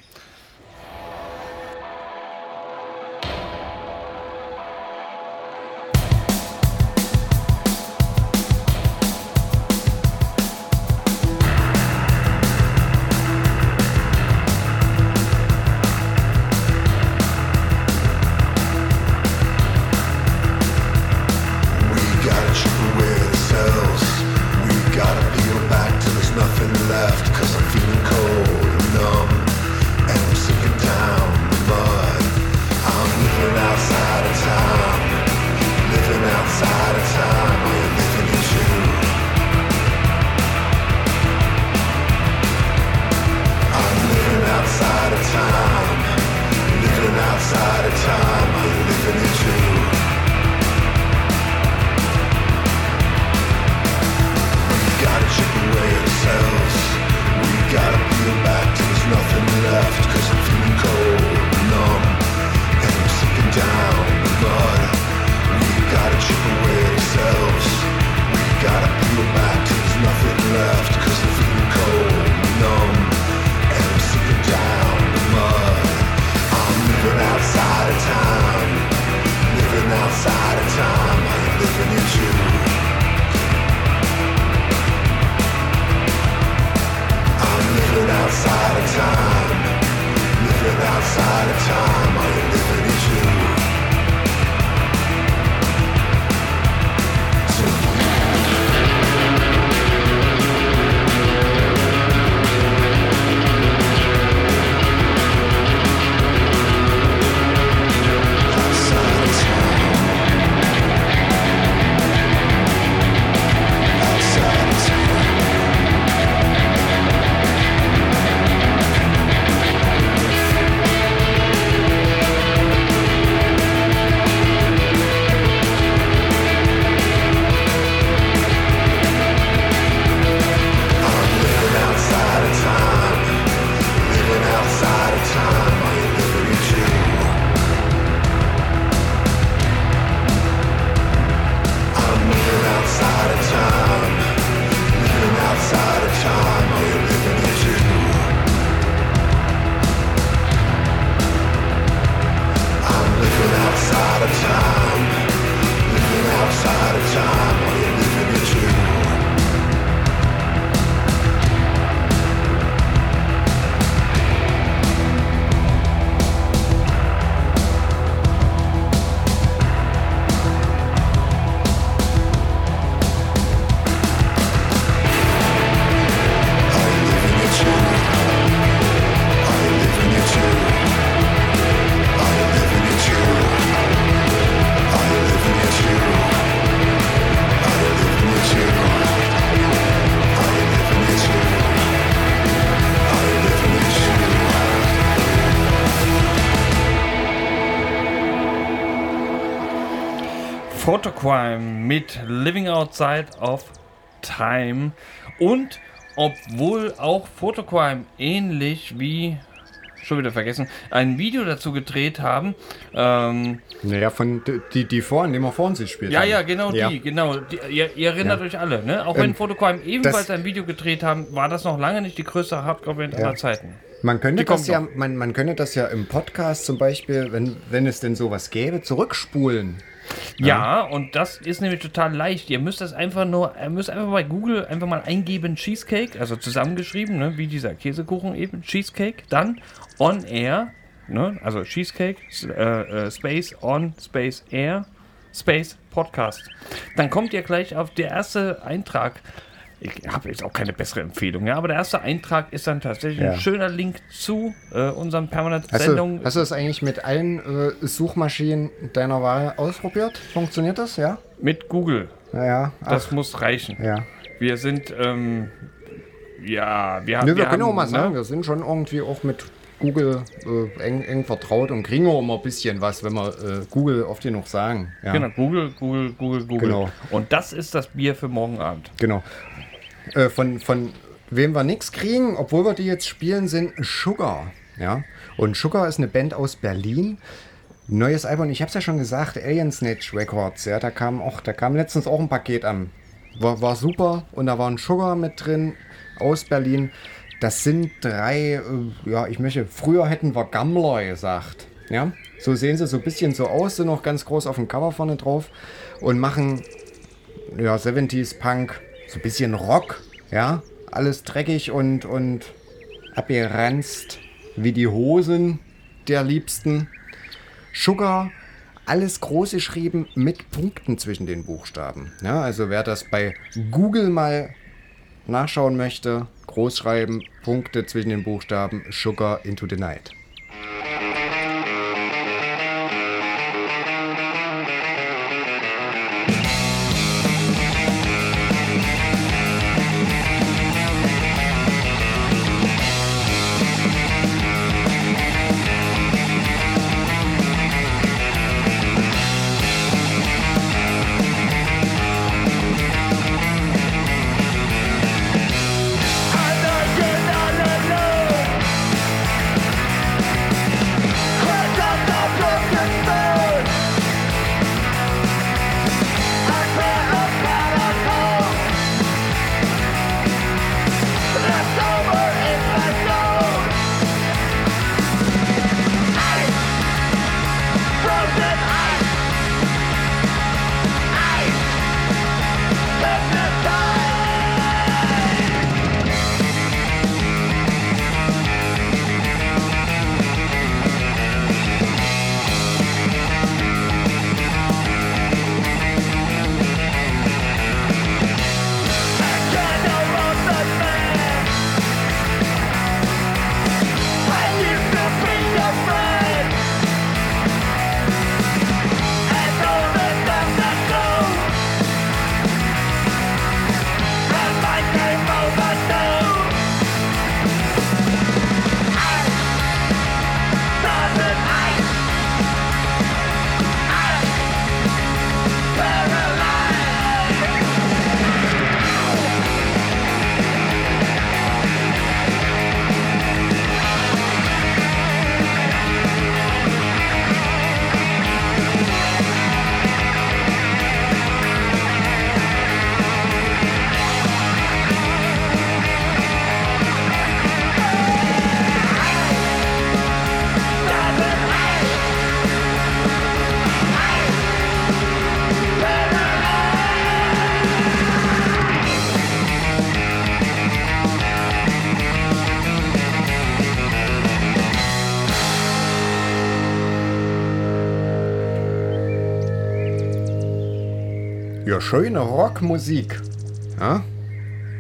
Photocrime 201.04 201.60
mit 201.60 202.20
Living 202.28 202.68
Outside 202.68 203.28
of 203.40 203.64
Time. 204.22 204.92
Und 205.40 205.80
obwohl 206.18 206.94
auch 206.98 207.26
Photocrime 207.26 208.04
ähnlich 208.18 209.00
wie 209.00 209.38
schon 210.04 210.18
wieder 210.18 210.32
vergessen 210.32 210.68
ein 210.92 211.18
Video 211.18 211.46
dazu 211.46 211.72
gedreht 211.72 212.20
haben 212.20 212.54
ähm, 212.94 213.60
Naja, 213.84 214.10
von 214.10 214.42
die, 214.74 214.84
die 214.86 215.02
vorhin, 215.02 215.32
die 215.32 215.40
wir 215.40 215.52
vorhin 215.54 215.76
sich 215.76 215.92
spielt 215.92 216.12
ja 216.12 216.22
haben. 216.22 216.30
ja 216.30 216.42
genau 216.42 216.72
die 216.72 217.00
genau. 217.00 217.38
Die, 217.38 217.60
ihr, 217.70 217.96
ihr 217.96 218.10
erinnert 218.10 218.42
Ja. 218.42 218.46
euch 218.46 218.60
alle 218.60 218.84
ne? 218.84 219.06
Auch 219.06 219.16
wenn 219.16 219.26
Ähm, 219.30 219.36
Photocrime 219.36 219.82
ebenfalls 219.84 220.30
ein 220.30 220.44
Video 220.44 220.66
gedreht 220.66 221.02
haben 221.04 221.34
war 221.34 221.48
das 221.48 221.64
noch 221.64 221.80
lange 221.80 222.02
nicht 222.02 222.18
die 222.18 222.24
größte 222.26 222.64
Hardcore-Band 222.66 223.16
aller 223.16 223.36
Zeiten. 223.36 223.76
Man 224.02 224.20
könnte, 224.20 224.44
Die 224.44 224.50
das 224.50 224.68
ja, 224.68 224.86
man, 224.96 225.16
man 225.16 225.32
könnte 225.32 225.56
das 225.56 225.76
ja 225.76 225.86
im 225.88 226.08
Podcast 226.08 226.66
zum 226.66 226.78
Beispiel, 226.78 227.32
wenn, 227.32 227.56
wenn 227.70 227.86
es 227.88 228.00
denn 228.02 228.16
sowas 228.16 228.50
gäbe, 228.50 228.82
zurückspulen. 228.82 229.78
Ja, 230.38 230.82
und 230.82 231.16
das 231.16 231.38
ist 231.38 231.62
nämlich 231.62 231.82
total 231.82 232.16
leicht. 232.16 232.50
Ihr 232.50 232.60
müsst 232.60 232.82
das 232.82 232.94
einfach 232.94 233.26
nur, 233.26 233.56
ihr 233.62 233.70
müsst 233.70 233.90
einfach 233.90 234.12
bei 234.12 234.24
Google 234.24 234.66
einfach 234.66 234.88
mal 234.88 235.02
eingeben 235.02 235.56
Cheesecake, 235.56 236.20
also 236.20 236.36
zusammengeschrieben, 236.36 237.18
ne, 237.18 237.38
wie 237.38 237.48
dieser 237.48 237.76
Käsekuchen 237.76 238.36
eben, 238.36 238.62
Cheesecake, 238.62 239.24
dann 239.30 239.62
on 240.00 240.24
air 240.24 240.72
ne? 241.10 241.38
also 241.44 241.64
Cheesecake, 241.64 242.18
äh, 242.48 243.06
äh, 243.08 243.12
Space 243.12 243.56
on, 243.62 243.94
Space 244.00 244.44
Air, 244.50 244.86
Space 245.34 245.78
Podcast. 245.92 246.42
Dann 246.96 247.10
kommt 247.10 247.34
ihr 247.34 247.42
gleich 247.42 247.76
auf 247.76 247.94
der 247.94 248.10
erste 248.10 248.64
Eintrag. 248.64 249.22
Ich 249.82 249.92
habe 250.08 250.28
jetzt 250.30 250.44
auch 250.44 250.52
keine 250.52 250.74
bessere 250.74 251.02
Empfehlung, 251.02 251.48
ja, 251.48 251.56
aber 251.56 251.70
der 251.70 251.78
erste 251.78 252.02
Eintrag 252.02 252.52
ist 252.52 252.68
dann 252.68 252.82
tatsächlich 252.82 253.22
Ja. 253.22 253.32
ein 253.32 253.40
schöner 253.40 253.70
Link 253.70 253.98
zu 254.10 254.54
äh, 254.74 254.90
unserem 254.90 255.26
Hast 255.26 255.32
Permanent-Sendung 255.32 256.20
du, 256.20 256.26
hast 256.26 256.36
du 256.36 256.40
das 256.42 256.52
eigentlich 256.52 256.82
mit 256.82 257.06
allen 257.06 257.40
äh, 257.40 257.72
Suchmaschinen 257.82 258.70
deiner 258.94 259.22
Wahl 259.22 259.54
ausprobiert? 259.58 260.18
Funktioniert 260.18 260.78
das? 260.78 260.98
Ja? 260.98 261.18
mit 261.42 261.70
Google. 261.70 262.10
Ja, 262.34 262.46
ja. 262.46 262.72
Das 262.84 263.08
Ach, 263.08 263.12
muss 263.12 263.42
reichen. 263.42 263.78
ja. 263.82 264.04
Wir 264.40 264.58
sind, 264.58 264.94
ähm, 264.98 265.50
ja, 266.46 267.02
wir 267.06 267.18
haben. 267.20 267.26
Nö, 267.28 267.34
wir, 267.36 267.38
wir 267.38 267.46
können 267.46 267.64
haben, 267.64 267.70
auch 267.72 267.74
mal 267.76 267.86
ne? 267.86 267.90
sagen, 267.90 268.14
wir 268.14 268.24
sind 268.24 268.46
schon 268.46 268.60
irgendwie 268.60 269.02
auch 269.02 269.24
mit 269.24 269.46
Google 269.80 270.22
äh, 270.46 270.82
eng, 270.82 271.02
eng 271.04 271.24
vertraut 271.26 271.72
und 271.72 271.84
kriegen 271.84 272.08
auch 272.08 272.20
immer 272.20 272.36
ein 272.36 272.42
bisschen 272.42 272.82
was, 272.82 273.04
wenn 273.04 273.14
wir 273.14 273.30
äh, 273.30 273.66
Google 273.70 274.04
oft 274.04 274.24
genug 274.24 274.48
sagen. 274.48 274.94
Ja. 275.04 275.14
Genau, 275.14 275.30
Google, 275.30 275.72
Google, 275.80 276.14
Google, 276.14 276.46
Google. 276.46 276.68
Genau. 276.70 276.90
Und 277.12 277.32
das 277.34 277.54
ist 277.54 277.76
das 277.76 277.88
Bier 277.88 278.16
für 278.16 278.28
morgen 278.28 278.60
Abend. 278.60 278.92
Genau. 278.98 279.24
Äh, 280.16 280.30
von, 280.30 280.60
von 280.60 280.94
wem 281.30 281.54
wir 281.54 281.64
nichts 281.64 281.92
kriegen, 281.92 282.38
obwohl 282.38 282.66
wir 282.66 282.74
die 282.74 282.86
jetzt 282.86 283.08
spielen, 283.08 283.48
sind 283.48 283.74
Sugar. 283.82 284.52
Ja. 284.80 285.04
Und 285.38 285.56
Sugar 285.56 285.88
ist 285.88 285.98
eine 285.98 286.08
Band 286.08 286.34
aus 286.34 286.56
Berlin. 286.56 287.18
Neues 287.88 288.26
Album, 288.26 288.50
ich 288.50 288.62
habe 288.62 288.70
es 288.70 288.76
ja 288.76 288.82
schon 288.82 288.98
gesagt, 288.98 289.38
Alien 289.38 289.72
Snatch 289.72 290.14
Records. 290.14 290.66
Ja, 290.66 290.80
da 290.80 290.92
kam 290.92 291.22
auch, 291.22 291.42
da 291.42 291.54
kam 291.54 291.76
letztens 291.76 292.08
auch 292.08 292.20
ein 292.20 292.30
Paket 292.30 292.66
an. 292.66 292.92
War, 293.40 293.62
war 293.62 293.76
super 293.76 294.26
und 294.32 294.48
da 294.48 294.58
war 294.58 294.70
ein 294.70 294.78
Sugar 294.78 295.16
mit 295.16 295.34
drin 295.44 295.74
aus 296.20 296.44
Berlin. 296.44 296.92
Das 297.40 297.64
sind 297.64 297.92
drei, 298.02 298.56
äh, 298.56 299.10
ja, 299.10 299.28
ich 299.28 299.40
möchte, 299.40 299.66
früher 299.66 300.08
hätten 300.08 300.36
wir 300.36 300.46
Gammler 300.46 301.06
gesagt. 301.06 301.68
Ja, 301.90 302.12
so 302.40 302.54
sehen 302.54 302.78
sie 302.78 302.86
so 302.86 302.98
ein 302.98 303.04
bisschen 303.04 303.34
so 303.34 303.48
aus, 303.48 303.78
sind 303.78 303.88
noch 303.88 304.04
ganz 304.04 304.26
groß 304.26 304.46
auf 304.46 304.58
dem 304.58 304.68
Cover 304.68 304.92
vorne 304.92 305.16
drauf 305.16 305.50
und 306.02 306.20
machen 306.20 306.62
ja, 307.58 307.76
70s 307.76 308.38
Punk, 308.38 308.80
so 309.10 309.16
ein 309.16 309.22
bisschen 309.22 309.54
Rock, 309.56 310.02
ja, 310.32 310.62
alles 310.92 311.24
dreckig 311.24 311.72
und, 311.72 312.06
und 312.06 312.46
abgeranzt 313.16 314.20
wie 314.56 314.72
die 314.72 314.88
Hosen 314.88 315.60
der 316.08 316.24
Liebsten. 316.24 316.88
Sugar, 317.74 318.32
alles 318.86 319.20
groß 319.20 319.52
geschrieben 319.52 320.08
mit 320.16 320.52
Punkten 320.52 320.98
zwischen 320.98 321.26
den 321.26 321.46
Buchstaben. 321.46 322.12
Ja, 322.24 322.42
also 322.42 322.70
wer 322.70 322.84
das 322.84 323.04
bei 323.04 323.36
Google 323.72 324.10
mal 324.10 324.50
nachschauen 325.28 325.78
möchte, 325.78 326.28
großschreiben, 326.48 327.24
Punkte 327.44 327.86
zwischen 327.86 328.10
den 328.10 328.24
Buchstaben, 328.24 328.84
Sugar 328.92 329.46
into 329.46 329.68
the 329.70 329.76
Night. 329.76 330.12
Ja, 471.66 471.80
schöne 471.82 472.20
Rockmusik. 472.20 473.20
Ja? 473.80 474.04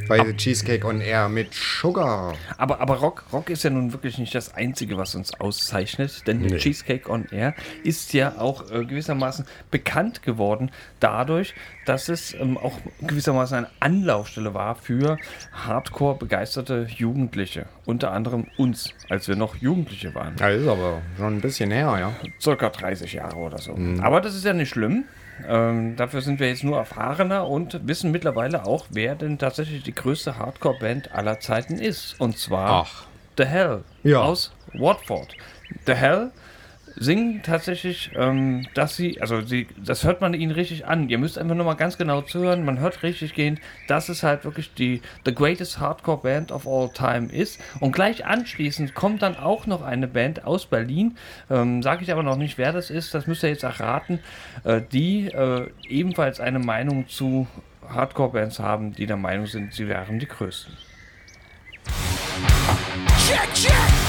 Bei 0.07 0.25
The 0.25 0.33
Cheesecake 0.35 0.87
on 0.87 1.01
Air 1.01 1.29
mit 1.29 1.53
Sugar. 1.53 2.33
Aber, 2.57 2.81
aber 2.81 2.95
Rock, 2.95 3.25
Rock 3.31 3.51
ist 3.51 3.63
ja 3.63 3.69
nun 3.69 3.93
wirklich 3.93 4.17
nicht 4.17 4.33
das 4.33 4.55
Einzige, 4.55 4.97
was 4.97 5.13
uns 5.13 5.39
auszeichnet, 5.39 6.25
denn 6.25 6.39
Nee. 6.39 6.57
Cheesecake 6.57 7.07
on 7.07 7.27
Air 7.29 7.53
ist 7.83 8.13
ja 8.13 8.39
auch 8.39 8.71
äh, 8.71 8.85
gewissermaßen 8.85 9.45
bekannt 9.69 10.23
geworden 10.23 10.71
dadurch, 10.99 11.53
dass 11.85 12.09
es 12.09 12.33
ähm, 12.33 12.57
auch 12.57 12.73
gewissermaßen 13.01 13.55
eine 13.57 13.67
Anlaufstelle 13.81 14.55
war 14.55 14.73
für 14.73 15.17
Hardcore-begeisterte 15.53 16.87
Jugendliche. 16.89 17.67
Unter 17.85 18.11
anderem 18.11 18.47
uns, 18.57 18.95
als 19.09 19.27
wir 19.27 19.35
noch 19.35 19.57
Jugendliche 19.57 20.15
waren. 20.15 20.35
Ja, 20.39 20.49
ist 20.49 20.67
aber 20.67 21.01
schon 21.17 21.35
ein 21.37 21.41
bisschen 21.41 21.69
her, 21.69 21.95
ja. 21.99 22.13
Circa 22.41 22.69
30 22.69 23.13
Jahre 23.13 23.35
oder 23.37 23.59
so. 23.59 23.77
Aber 24.01 24.21
das 24.21 24.33
ist 24.35 24.45
ja 24.45 24.53
nicht 24.53 24.69
schlimm. 24.69 25.03
Ähm, 25.47 25.95
dafür 25.95 26.21
sind 26.21 26.39
wir 26.39 26.47
jetzt 26.49 26.63
nur 26.63 26.77
erfahrener 26.77 27.47
und 27.47 27.87
wissen 27.87 28.11
mittlerweile 28.11 28.65
auch, 28.65 28.85
wer 28.89 29.15
denn 29.15 29.37
tatsächlich 29.37 29.83
die 29.83 29.95
größte 29.95 30.37
Hardcore-Band 30.37 31.11
aller 31.13 31.39
Zeiten 31.39 31.77
ist. 31.77 32.19
Und 32.19 32.37
zwar 32.37 32.85
Ach. 32.85 33.05
The 33.37 33.45
Hell 33.45 33.83
Ja. 34.03 34.21
aus 34.21 34.51
Watford. 34.73 35.33
The 35.85 35.93
Hell 35.93 36.31
singen 36.99 37.41
tatsächlich, 37.41 38.11
ähm, 38.15 38.67
dass 38.73 38.95
sie, 38.95 39.21
also 39.21 39.41
sie, 39.41 39.67
das 39.83 40.03
hört 40.03 40.21
man 40.21 40.33
ihnen 40.33 40.51
richtig 40.51 40.85
an. 40.85 41.09
Ihr 41.09 41.17
müsst 41.17 41.37
einfach 41.37 41.55
nur 41.55 41.65
mal 41.65 41.75
ganz 41.75 41.97
genau 41.97 42.21
zuhören. 42.21 42.65
Man 42.65 42.79
hört 42.79 43.01
richtig 43.03 43.33
gehend, 43.33 43.59
dass 43.87 44.09
es 44.09 44.21
halt 44.23 44.43
wirklich 44.43 44.73
die 44.73 45.01
The 45.25 45.33
Greatest 45.33 45.79
Hardcore 45.79 46.19
Band 46.21 46.51
of 46.51 46.67
All 46.67 46.89
Time 46.89 47.31
ist. 47.31 47.59
Und 47.79 47.93
gleich 47.93 48.25
anschließend 48.25 48.93
kommt 48.93 49.21
dann 49.21 49.37
auch 49.37 49.65
noch 49.65 49.81
eine 49.81 50.07
Band 50.07 50.45
aus 50.45 50.65
Berlin. 50.65 51.17
Ähm, 51.49 51.81
Sage 51.81 52.03
ich 52.03 52.11
aber 52.11 52.23
noch 52.23 52.37
nicht, 52.37 52.57
wer 52.57 52.73
das 52.73 52.89
ist. 52.89 53.13
Das 53.13 53.27
müsst 53.27 53.43
ihr 53.43 53.49
jetzt 53.49 53.63
erraten. 53.63 54.19
Äh, 54.63 54.81
die 54.91 55.27
äh, 55.27 55.69
ebenfalls 55.87 56.39
eine 56.39 56.59
Meinung 56.59 57.07
zu 57.07 57.47
Hardcore-Bands 57.87 58.59
haben, 58.59 58.93
die 58.93 59.05
der 59.05 59.17
Meinung 59.17 59.47
sind, 59.47 59.73
sie 59.73 59.87
wären 59.87 60.19
die 60.19 60.27
größten. 60.27 60.77
Check, 63.27 63.53
check. 63.53 64.08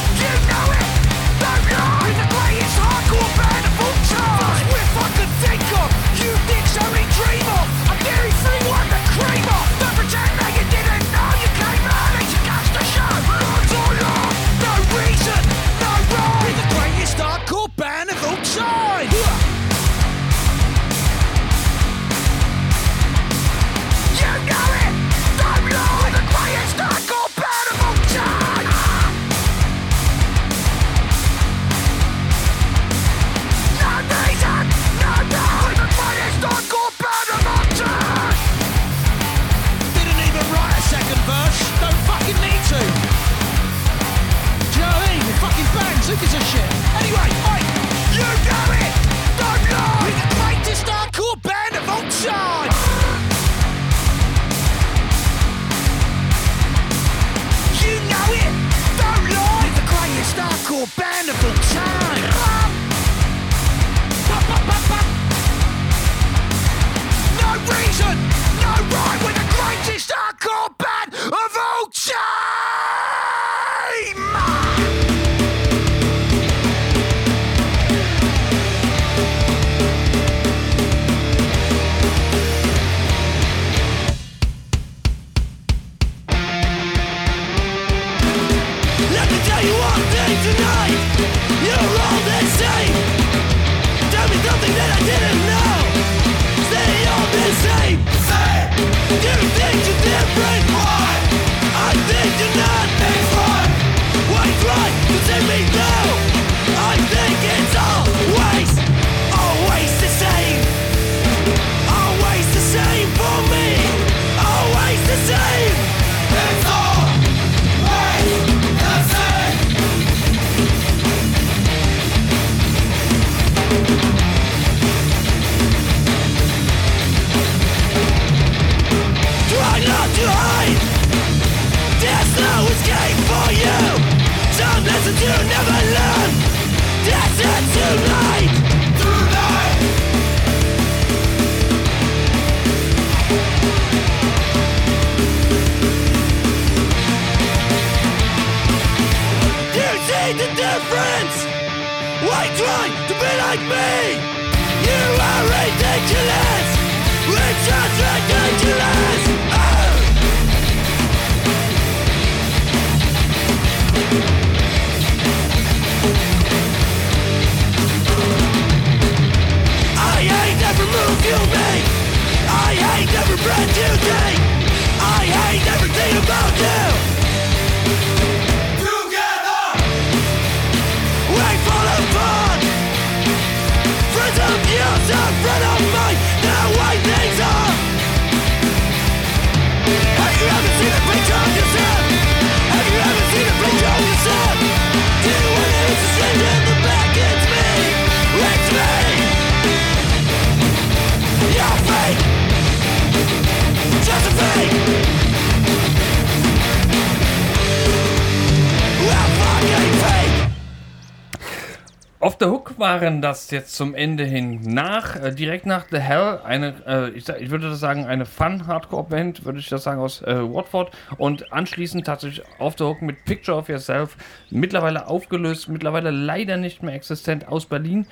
waren 213.01 213.21
das 213.21 213.51
jetzt 213.51 213.75
zum 213.75 213.95
Ende 213.95 214.23
hin 214.23 214.61
nach, 214.63 215.15
äh, 215.15 215.31
direkt 215.33 215.65
nach 215.65 215.85
The 215.89 215.97
Hell, 215.97 216.39
eine, 216.43 216.75
äh, 216.85 217.09
ich, 217.09 217.27
ich 217.27 217.49
würde 217.49 217.69
das 217.69 217.79
sagen, 217.79 218.05
eine 218.05 218.25
Fun-Hardcore-Band, 218.25 219.43
würde 219.43 219.59
ich 219.59 219.67
das 219.67 219.83
sagen, 219.83 219.99
aus 219.99 220.21
äh, 220.21 220.41
Watford. 220.41 220.91
Und 221.17 221.51
anschließend 221.51 222.05
tatsächlich 222.05 222.45
Off 222.59 222.75
the 222.77 222.83
Hook 222.83 223.01
mit 223.01 223.25
Picture 223.25 223.57
of 223.57 223.67
Yourself, 223.67 224.15
mittlerweile 224.49 225.07
aufgelöst, 225.07 225.67
mittlerweile 225.67 226.11
leider 226.11 226.57
nicht 226.57 226.83
mehr 226.83 226.93
existent 226.93 227.47
aus 227.47 227.65
Berlin, 227.65 228.05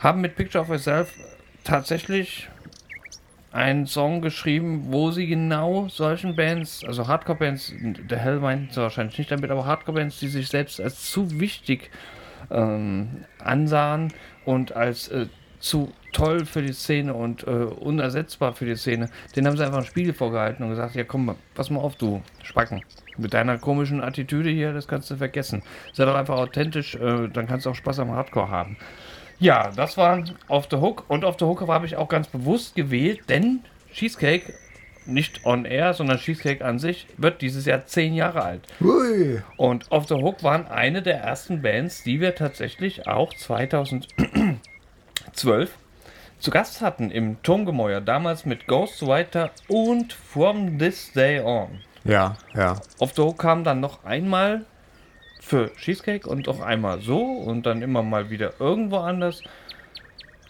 haben 0.00 0.20
mit 0.20 0.34
Picture 0.34 0.62
of 0.62 0.70
Yourself 0.70 1.12
tatsächlich 1.62 2.48
einen 3.52 3.86
Song 3.86 4.22
geschrieben, 4.22 4.86
wo 4.88 5.10
sie 5.10 5.26
genau 5.26 5.88
solchen 5.88 6.34
Bands, 6.34 6.82
also 6.84 7.06
Hardcore-Bands, 7.06 7.74
The 8.08 8.16
Hell 8.16 8.40
meint 8.40 8.72
sie 8.72 8.80
wahrscheinlich 8.80 9.18
nicht 9.18 9.30
damit, 9.30 9.50
aber 9.50 9.66
Hardcore-Bands, 9.66 10.18
die 10.18 10.28
sich 10.28 10.48
selbst 10.48 10.80
als 10.80 11.10
zu 11.10 11.38
wichtig 11.38 11.90
ähm, 12.52 13.24
ansahen 13.38 14.12
und 14.44 14.76
als 14.76 15.08
äh, 15.08 15.26
zu 15.58 15.92
toll 16.12 16.44
für 16.44 16.62
die 16.62 16.72
Szene 16.72 17.14
und 17.14 17.46
äh, 17.46 17.50
unersetzbar 17.50 18.52
für 18.52 18.66
die 18.66 18.76
Szene, 18.76 19.08
den 19.34 19.46
haben 19.46 19.56
sie 19.56 19.64
einfach 19.64 19.78
einen 19.78 19.86
Spiegel 19.86 20.12
vorgehalten 20.12 20.62
und 20.62 20.70
gesagt, 20.70 20.94
ja 20.94 21.04
komm, 21.04 21.34
pass 21.54 21.70
mal 21.70 21.80
auf, 21.80 21.96
du 21.96 22.22
Spacken. 22.42 22.82
Mit 23.16 23.32
deiner 23.34 23.58
komischen 23.58 24.02
Attitüde 24.02 24.50
hier, 24.50 24.72
das 24.72 24.88
kannst 24.88 25.10
du 25.10 25.16
vergessen. 25.16 25.62
Sei 25.92 26.04
doch 26.04 26.14
einfach 26.14 26.36
authentisch, 26.36 26.94
äh, 26.96 27.28
dann 27.28 27.46
kannst 27.46 27.66
du 27.66 27.70
auch 27.70 27.74
Spaß 27.74 28.00
am 28.00 28.10
Hardcore 28.10 28.50
haben. 28.50 28.76
Ja, 29.38 29.70
das 29.74 29.96
war 29.96 30.22
Off 30.48 30.68
the 30.70 30.76
Hook. 30.76 31.04
Und 31.08 31.24
Off 31.24 31.36
the 31.38 31.44
Hook 31.44 31.66
habe 31.66 31.86
ich 31.86 31.96
auch 31.96 32.08
ganz 32.08 32.28
bewusst 32.28 32.74
gewählt, 32.74 33.20
denn 33.28 33.60
Cheesecake, 33.92 34.54
nicht 35.06 35.44
on 35.44 35.64
air, 35.64 35.94
sondern 35.94 36.18
Cheesecake 36.18 36.64
an 36.64 36.78
sich, 36.78 37.06
wird 37.16 37.42
dieses 37.42 37.66
Jahr 37.66 37.86
zehn 37.86 38.14
Jahre 38.14 38.42
alt. 38.42 38.62
Ui. 38.80 39.42
Und 39.56 39.90
Off 39.90 40.08
the 40.08 40.14
Hook 40.14 40.42
waren 40.42 40.66
eine 40.66 41.02
der 41.02 41.18
ersten 41.18 41.62
Bands, 41.62 42.02
die 42.02 42.20
wir 42.20 42.34
tatsächlich 42.34 43.06
auch 43.06 43.32
2012 43.34 44.58
zu 46.38 46.50
Gast 46.50 46.80
hatten 46.80 47.10
im 47.10 47.42
Turmgemäuer. 47.42 48.00
Damals 48.00 48.44
mit 48.44 48.66
Ghostwriter 48.66 49.50
und 49.68 50.12
From 50.12 50.78
This 50.78 51.12
Day 51.12 51.40
On. 51.40 51.80
Ja, 52.04 52.36
ja. 52.54 52.80
Off 52.98 53.12
the 53.14 53.22
Hook 53.22 53.38
kam 53.38 53.62
dann 53.64 53.80
noch 53.80 54.04
einmal 54.04 54.64
für 55.40 55.72
Cheesecake 55.74 56.28
und 56.28 56.48
auch 56.48 56.60
einmal 56.60 57.00
so 57.00 57.20
und 57.20 57.66
dann 57.66 57.82
immer 57.82 58.02
mal 58.02 58.30
wieder 58.30 58.54
irgendwo 58.58 58.98
anders. 58.98 59.42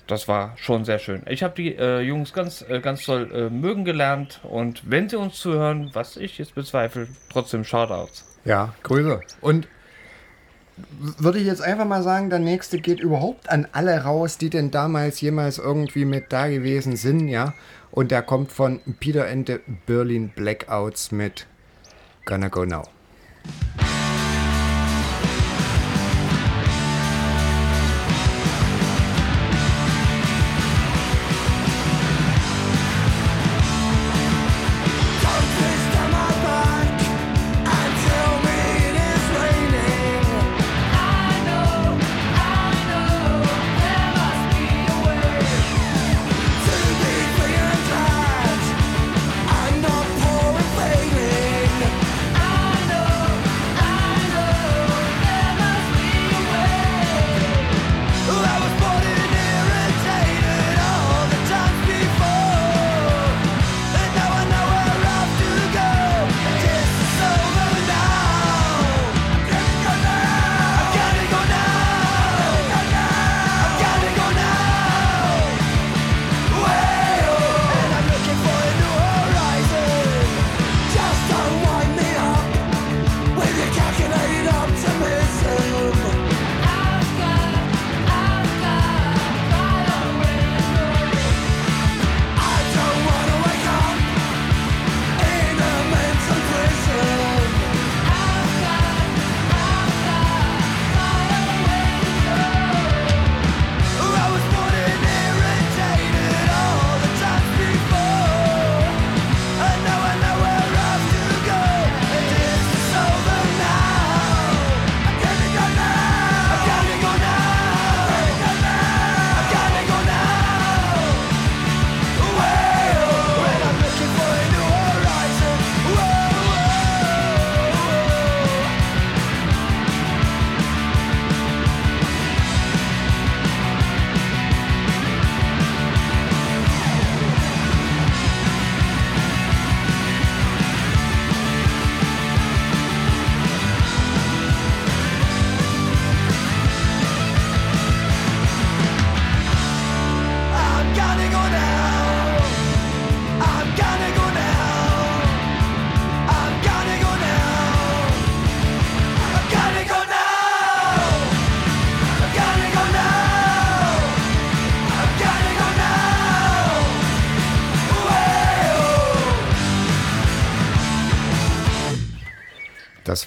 Das 0.07 0.29
war 0.29 0.57
schon 0.57 0.85
sehr 0.85 0.99
schön. 0.99 1.23
Ich 1.29 1.43
habe 1.43 1.55
die 1.55 1.77
äh, 1.77 2.01
Jungs 2.01 2.33
ganz, 2.33 2.65
äh, 2.69 2.81
ganz 2.81 3.05
toll 3.05 3.31
äh, 3.33 3.51
mögen 3.51 3.85
gelernt 3.85 4.41
und 4.43 4.83
wenn 4.91 5.09
sie 5.09 5.17
uns 5.17 5.37
zuhören, 5.37 5.91
was 5.93 6.17
ich 6.17 6.39
jetzt 6.39 6.55
bezweifle, 6.55 7.09
trotzdem 7.31 7.65
Shoutouts. 7.65 8.25
Ja, 8.45 8.75
Grüße. 8.83 9.21
Und 9.41 9.69
würde 11.19 11.39
ich 11.39 11.47
jetzt 11.47 11.63
einfach 11.63 11.85
mal 11.85 12.03
sagen, 12.03 12.31
der 12.31 12.39
nächste 12.39 12.79
geht 12.79 13.01
überhaupt 13.01 13.49
an 13.51 13.69
alle 13.73 14.03
raus, 14.03 14.39
die 14.39 14.51
denn 14.51 14.71
damals 14.71 15.21
jemals 15.21 15.59
irgendwie 15.59 16.05
mit 16.05 16.33
da 16.33 16.49
gewesen 16.49 16.97
sind, 16.97 17.29
ja. 17.29 17.55
Und 17.91 18.11
der 18.11 18.23
kommt 18.23 18.51
von 18.51 18.81
Peter 19.01 19.27
and 19.27 19.47
the 19.47 19.59
Berlin 19.87 20.33
Blackouts 20.35 21.13
mit 21.13 21.47
Gonna 22.25 22.49
Go 22.49 22.65
Now. 22.65 22.85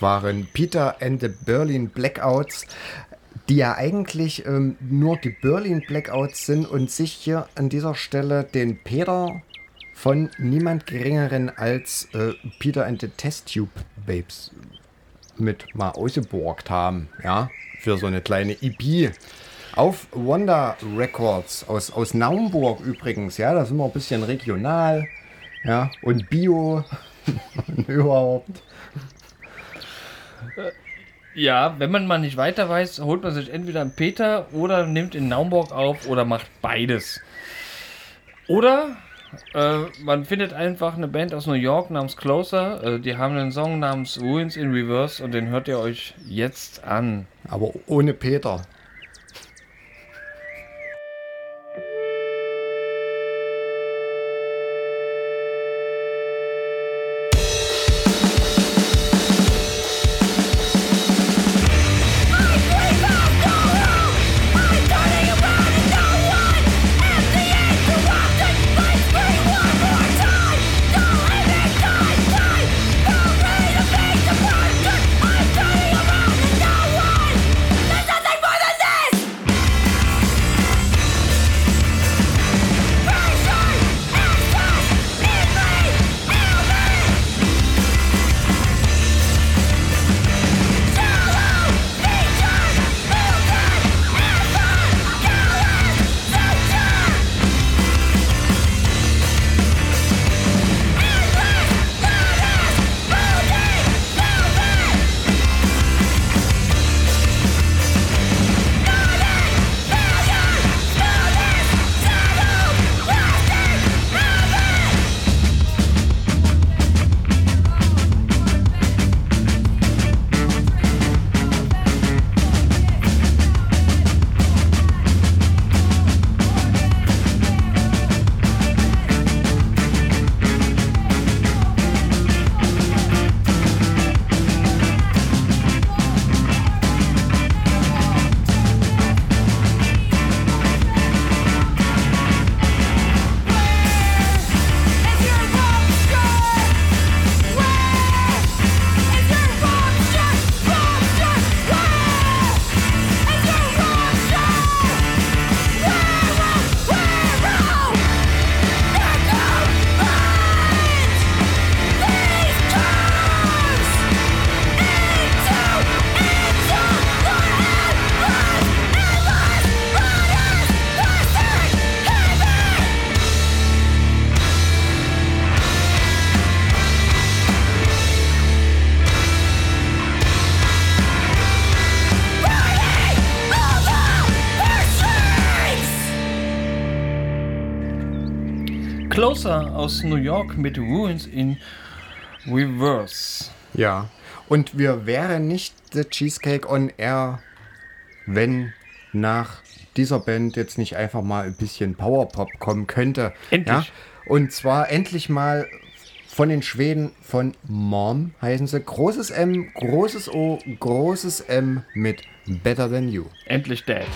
Waren 0.05 0.47
Peter 0.53 1.01
and 1.01 1.19
the 1.19 1.29
Berlin 1.29 1.89
Blackouts, 1.89 2.67
die 3.49 3.55
ja 3.55 3.73
eigentlich 3.73 4.45
ähm, 4.45 4.77
nur 4.79 5.17
die 5.17 5.31
Berlin 5.31 5.83
Blackouts 5.87 6.45
sind 6.45 6.67
und 6.67 6.91
sich 6.91 7.11
hier 7.11 7.47
an 7.55 7.69
dieser 7.69 7.95
Stelle 7.95 8.43
den 8.43 8.77
Peter 8.77 9.41
von 9.95 10.29
niemand 10.37 10.85
geringeren 10.85 11.49
als 11.49 12.07
äh, 12.13 12.33
Peter 12.59 12.85
and 12.85 13.01
the 13.01 13.07
Test 13.07 13.51
Tube 13.51 13.71
Babes 14.05 14.51
mit 15.37 15.73
mal 15.73 15.89
ausgeborgt 15.89 16.69
haben, 16.69 17.09
ja, 17.23 17.49
für 17.79 17.97
so 17.97 18.05
eine 18.05 18.21
kleine 18.21 18.55
EP. 18.61 19.11
Auf 19.75 20.05
Wonder 20.11 20.77
Records 20.95 21.67
aus, 21.67 21.89
aus 21.89 22.13
Naumburg 22.13 22.79
übrigens, 22.81 23.39
ja, 23.39 23.55
da 23.55 23.65
sind 23.65 23.77
wir 23.77 23.85
ein 23.85 23.91
bisschen 23.91 24.21
regional, 24.21 25.07
ja, 25.63 25.89
und 26.03 26.29
Bio 26.29 26.83
überhaupt. 27.87 28.61
Ja, 31.35 31.75
wenn 31.79 31.91
man 31.91 32.07
mal 32.07 32.19
nicht 32.19 32.37
weiter 32.37 32.69
weiß, 32.69 33.01
holt 33.01 33.21
man 33.21 33.33
sich 33.33 33.51
entweder 33.51 33.81
einen 33.81 33.95
Peter 33.95 34.47
oder 34.53 34.85
nimmt 34.85 35.15
in 35.15 35.27
Naumburg 35.27 35.73
auf 35.73 36.07
oder 36.07 36.23
macht 36.23 36.47
beides. 36.61 37.19
Oder 38.47 38.95
äh, 39.53 39.79
man 40.01 40.23
findet 40.23 40.53
einfach 40.53 40.95
eine 40.95 41.07
Band 41.07 41.33
aus 41.33 41.45
New 41.47 41.53
York 41.53 41.91
namens 41.91 42.15
Closer. 42.15 42.83
Äh, 42.83 42.99
die 42.99 43.17
haben 43.17 43.35
einen 43.37 43.51
Song 43.51 43.79
namens 43.79 44.21
Ruins 44.21 44.55
in 44.55 44.71
Reverse 44.71 45.23
und 45.23 45.33
den 45.33 45.49
hört 45.49 45.67
ihr 45.67 45.79
euch 45.79 46.13
jetzt 46.25 46.83
an. 46.85 47.27
Aber 47.49 47.71
ohne 47.87 48.13
Peter. 48.13 48.61
Closer 189.45 189.75
aus 189.75 190.01
New 190.01 190.15
York 190.15 190.57
mit 190.57 190.79
Ruins 190.79 191.27
in 191.27 191.57
Reverse. 192.47 193.51
Ja. 193.75 194.09
Und 194.49 194.75
wir 194.75 195.05
wären 195.05 195.47
nicht 195.47 195.75
The 195.93 196.03
Cheesecake 196.03 196.67
on 196.67 196.91
Air, 196.97 197.43
wenn 198.25 198.73
nach 199.13 199.61
dieser 199.97 200.17
Band 200.17 200.55
jetzt 200.55 200.79
nicht 200.79 200.95
einfach 200.95 201.21
mal 201.21 201.45
ein 201.45 201.53
bisschen 201.53 201.93
Powerpop 201.93 202.49
kommen 202.57 202.87
könnte. 202.87 203.33
Endlich. 203.51 203.67
Ja? 203.67 203.85
Und 204.25 204.51
zwar 204.51 204.89
endlich 204.89 205.29
mal 205.29 205.67
von 206.27 206.49
den 206.49 206.63
Schweden 206.63 207.11
von 207.21 207.53
Mom 207.67 208.33
heißen 208.41 208.65
sie. 208.65 208.79
Großes 208.79 209.29
M, 209.29 209.71
großes 209.75 210.27
O, 210.33 210.57
großes 210.79 211.41
M 211.41 211.83
mit 211.93 212.23
Better 212.47 212.89
Than 212.89 213.09
You. 213.09 213.25
Endlich 213.45 213.85
Dead. 213.85 214.07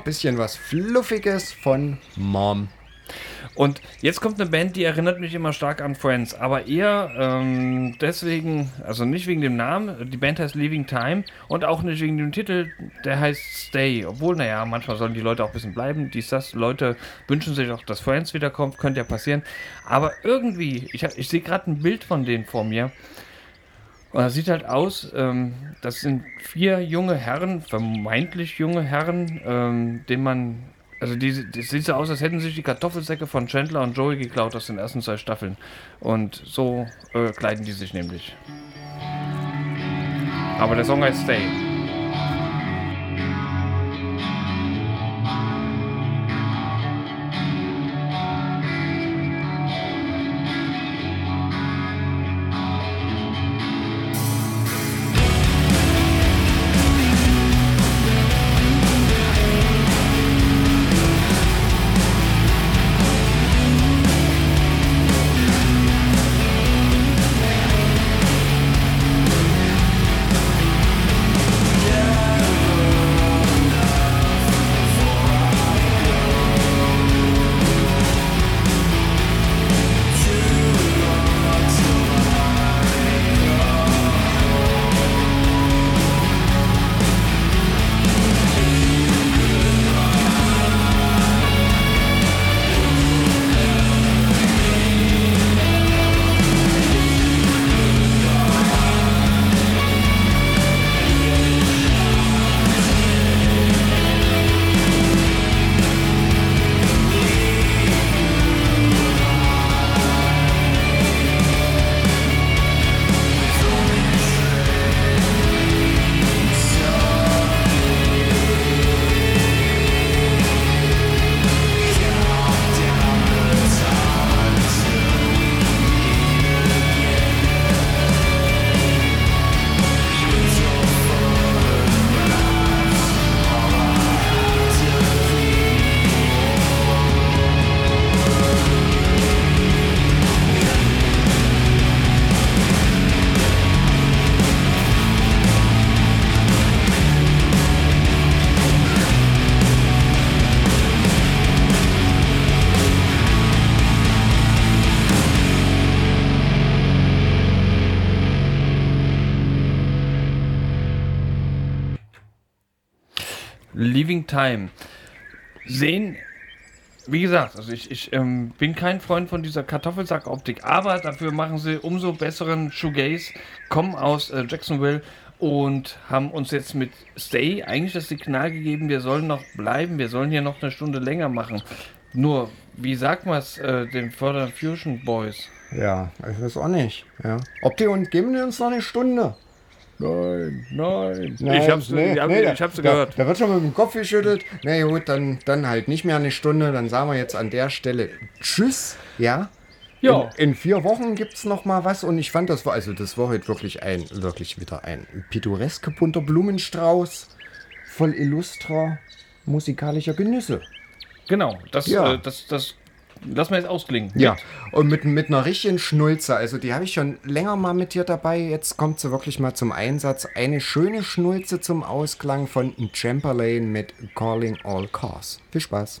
Mal 0.00 0.04
bisschen 0.04 0.38
was 0.38 0.56
Fluffiges 0.56 1.52
von 1.52 1.98
Mom. 2.16 2.68
Und 3.54 3.82
jetzt 4.00 4.20
kommt 4.20 4.40
eine 4.40 4.48
Band, 4.48 4.76
die 4.76 4.84
erinnert 4.84 5.20
mich 5.20 5.34
immer 5.34 5.52
stark 5.52 5.82
an 5.82 5.94
Friends, 5.94 6.34
aber 6.34 6.66
eher 6.66 7.10
ähm, 7.18 7.96
deswegen, 8.00 8.70
also 8.86 9.04
nicht 9.04 9.26
wegen 9.26 9.40
dem 9.40 9.56
Namen, 9.56 10.10
die 10.10 10.16
Band 10.16 10.38
heißt 10.38 10.54
Leaving 10.54 10.86
Time 10.86 11.24
und 11.48 11.64
auch 11.64 11.82
nicht 11.82 12.00
wegen 12.00 12.16
dem 12.16 12.32
Titel, 12.32 12.70
der 13.04 13.18
heißt 13.20 13.42
Stay. 13.42 14.06
Obwohl, 14.06 14.36
naja, 14.36 14.64
manchmal 14.64 14.96
sollen 14.96 15.14
die 15.14 15.20
Leute 15.20 15.44
auch 15.44 15.48
ein 15.48 15.52
bisschen 15.52 15.74
bleiben. 15.74 16.10
Dies, 16.10 16.28
das, 16.28 16.54
Leute 16.54 16.96
wünschen 17.26 17.54
sich 17.54 17.70
auch, 17.70 17.82
dass 17.82 18.00
Friends 18.00 18.32
wiederkommt, 18.32 18.78
könnte 18.78 19.00
ja 19.00 19.04
passieren. 19.04 19.42
Aber 19.84 20.12
irgendwie, 20.22 20.88
ich, 20.92 21.02
ich 21.02 21.28
sehe 21.28 21.40
gerade 21.40 21.70
ein 21.70 21.82
Bild 21.82 22.04
von 22.04 22.24
denen 22.24 22.44
vor 22.44 22.64
mir. 22.64 22.92
Und 24.12 24.22
das 24.22 24.34
sieht 24.34 24.48
halt 24.48 24.64
aus, 24.64 25.12
ähm, 25.14 25.54
das 25.82 26.00
sind 26.00 26.24
vier 26.40 26.80
junge 26.80 27.14
Herren, 27.14 27.62
vermeintlich 27.62 28.58
junge 28.58 28.82
Herren, 28.82 29.40
ähm, 29.44 30.04
denen 30.08 30.22
man, 30.24 30.58
also 31.00 31.14
die, 31.14 31.48
das 31.50 31.68
sieht 31.68 31.84
so 31.84 31.94
aus, 31.94 32.10
als 32.10 32.20
hätten 32.20 32.40
sich 32.40 32.56
die 32.56 32.62
Kartoffelsäcke 32.62 33.26
von 33.26 33.46
Chandler 33.46 33.82
und 33.82 33.96
Joey 33.96 34.16
geklaut 34.16 34.56
aus 34.56 34.66
den 34.66 34.78
ersten 34.78 35.00
zwei 35.00 35.16
Staffeln. 35.16 35.56
Und 36.00 36.42
so 36.44 36.86
äh, 37.14 37.30
kleiden 37.30 37.64
die 37.64 37.72
sich 37.72 37.94
nämlich. 37.94 38.34
Aber 40.58 40.74
der 40.74 40.84
Song 40.84 41.02
heißt 41.02 41.22
Stay. 41.22 41.69
Time. 164.40 164.68
Sehen, 165.66 166.16
wie 167.06 167.22
gesagt, 167.22 167.56
also 167.56 167.72
ich, 167.72 167.90
ich 167.90 168.12
ähm, 168.12 168.50
bin 168.58 168.74
kein 168.74 169.00
Freund 169.00 169.28
von 169.28 169.42
dieser 169.42 169.62
Kartoffelsack-Optik, 169.62 170.64
aber 170.64 170.98
dafür 170.98 171.32
machen 171.32 171.58
sie 171.58 171.78
umso 171.78 172.12
besseren 172.12 172.72
Shoegaze, 172.72 173.34
kommen 173.68 173.94
aus 173.94 174.30
äh, 174.30 174.44
Jacksonville 174.48 175.02
und 175.38 175.98
haben 176.08 176.30
uns 176.30 176.50
jetzt 176.50 176.74
mit 176.74 176.90
Stay 177.16 177.62
eigentlich 177.62 177.92
das 177.92 178.08
Signal 178.08 178.50
gegeben, 178.50 178.88
wir 178.88 179.00
sollen 179.00 179.26
noch 179.26 179.42
bleiben, 179.56 179.98
wir 179.98 180.08
sollen 180.08 180.30
hier 180.30 180.42
noch 180.42 180.62
eine 180.62 180.70
Stunde 180.70 180.98
länger 180.98 181.28
machen. 181.28 181.62
Nur, 182.12 182.50
wie 182.74 182.94
sagt 182.94 183.26
man 183.26 183.38
es 183.38 183.58
äh, 183.58 183.86
den 183.86 184.10
Further 184.10 184.48
Fusion 184.48 185.04
Boys? 185.04 185.48
Ja, 185.76 186.10
ich 186.28 186.40
weiß 186.40 186.56
auch 186.56 186.68
nicht. 186.68 187.06
Ja. 187.22 187.36
Ob 187.62 187.76
die 187.76 187.86
und 187.86 188.10
geben 188.10 188.34
die 188.34 188.40
uns 188.40 188.58
noch 188.58 188.68
eine 188.68 188.82
Stunde? 188.82 189.34
Nein, 190.00 190.66
nein. 190.70 191.36
Nein, 191.40 191.62
ich 191.62 191.68
hab's, 191.68 191.90
nee, 191.90 192.14
ich 192.14 192.18
hab, 192.20 192.28
nee, 192.28 192.40
ich 192.52 192.62
hab's 192.62 192.76
da, 192.76 192.82
gehört. 192.82 193.18
Da 193.18 193.26
wird 193.26 193.36
schon 193.36 193.54
mit 193.54 193.62
dem 193.62 193.74
Kopf 193.74 193.92
geschüttelt. 193.92 194.44
Na 194.62 194.70
nee, 194.70 194.82
gut, 194.82 195.08
dann, 195.08 195.38
dann 195.44 195.68
halt 195.68 195.88
nicht 195.88 196.04
mehr 196.04 196.16
eine 196.16 196.30
Stunde. 196.30 196.72
Dann 196.72 196.88
sagen 196.88 197.10
wir 197.10 197.18
jetzt 197.18 197.36
an 197.36 197.50
der 197.50 197.68
Stelle 197.68 198.08
Tschüss. 198.40 198.96
Ja. 199.18 199.50
Ja. 200.00 200.30
In, 200.38 200.50
in 200.50 200.54
vier 200.54 200.82
Wochen 200.84 201.14
gibt 201.14 201.34
es 201.34 201.44
noch 201.44 201.66
mal 201.66 201.84
was 201.84 202.04
und 202.04 202.18
ich 202.18 202.30
fand, 202.30 202.48
das 202.48 202.64
war 202.64 202.72
also 202.72 202.94
das 202.94 203.18
war 203.18 203.28
heute 203.28 203.46
wirklich 203.48 203.82
ein 203.82 204.02
wirklich 204.10 204.58
wieder 204.58 204.84
ein 204.84 205.06
pittoresker 205.28 205.90
bunter 205.90 206.22
Blumenstrauß 206.22 207.28
voll 207.90 208.14
illustrer 208.14 208.98
musikalischer 209.44 210.14
Genüsse. 210.14 210.62
Genau, 211.28 211.58
das, 211.70 211.86
Ja. 211.86 212.14
äh, 212.14 212.18
das, 212.18 212.46
das 212.46 212.74
lass 213.24 213.50
mal 213.50 213.56
jetzt 213.58 213.68
ausklingen. 213.68 214.12
Ja, 214.14 214.36
und 214.72 214.88
mit, 214.88 215.04
mit 215.04 215.28
einer 215.28 215.44
richtigen 215.44 215.78
Schnulze. 215.78 216.36
Also 216.36 216.58
die 216.58 216.74
habe 216.74 216.84
ich 216.84 216.92
schon 216.92 217.18
länger 217.24 217.56
mal 217.56 217.74
mit 217.74 217.94
dir 217.94 218.04
dabei. 218.04 218.38
Jetzt 218.38 218.76
kommt 218.76 219.00
sie 219.00 219.10
wirklich 219.10 219.38
mal 219.38 219.54
zum 219.54 219.72
Einsatz. 219.72 220.26
Eine 220.34 220.60
schöne 220.60 221.02
Schnulze 221.02 221.60
zum 221.60 221.82
Ausklang 221.82 222.46
von 222.46 222.74
Chamberlain 222.92 223.70
mit 223.70 223.94
Calling 224.14 224.58
All 224.64 224.88
Cars. 224.88 225.40
Viel 225.50 225.60
Spaß. 225.60 226.00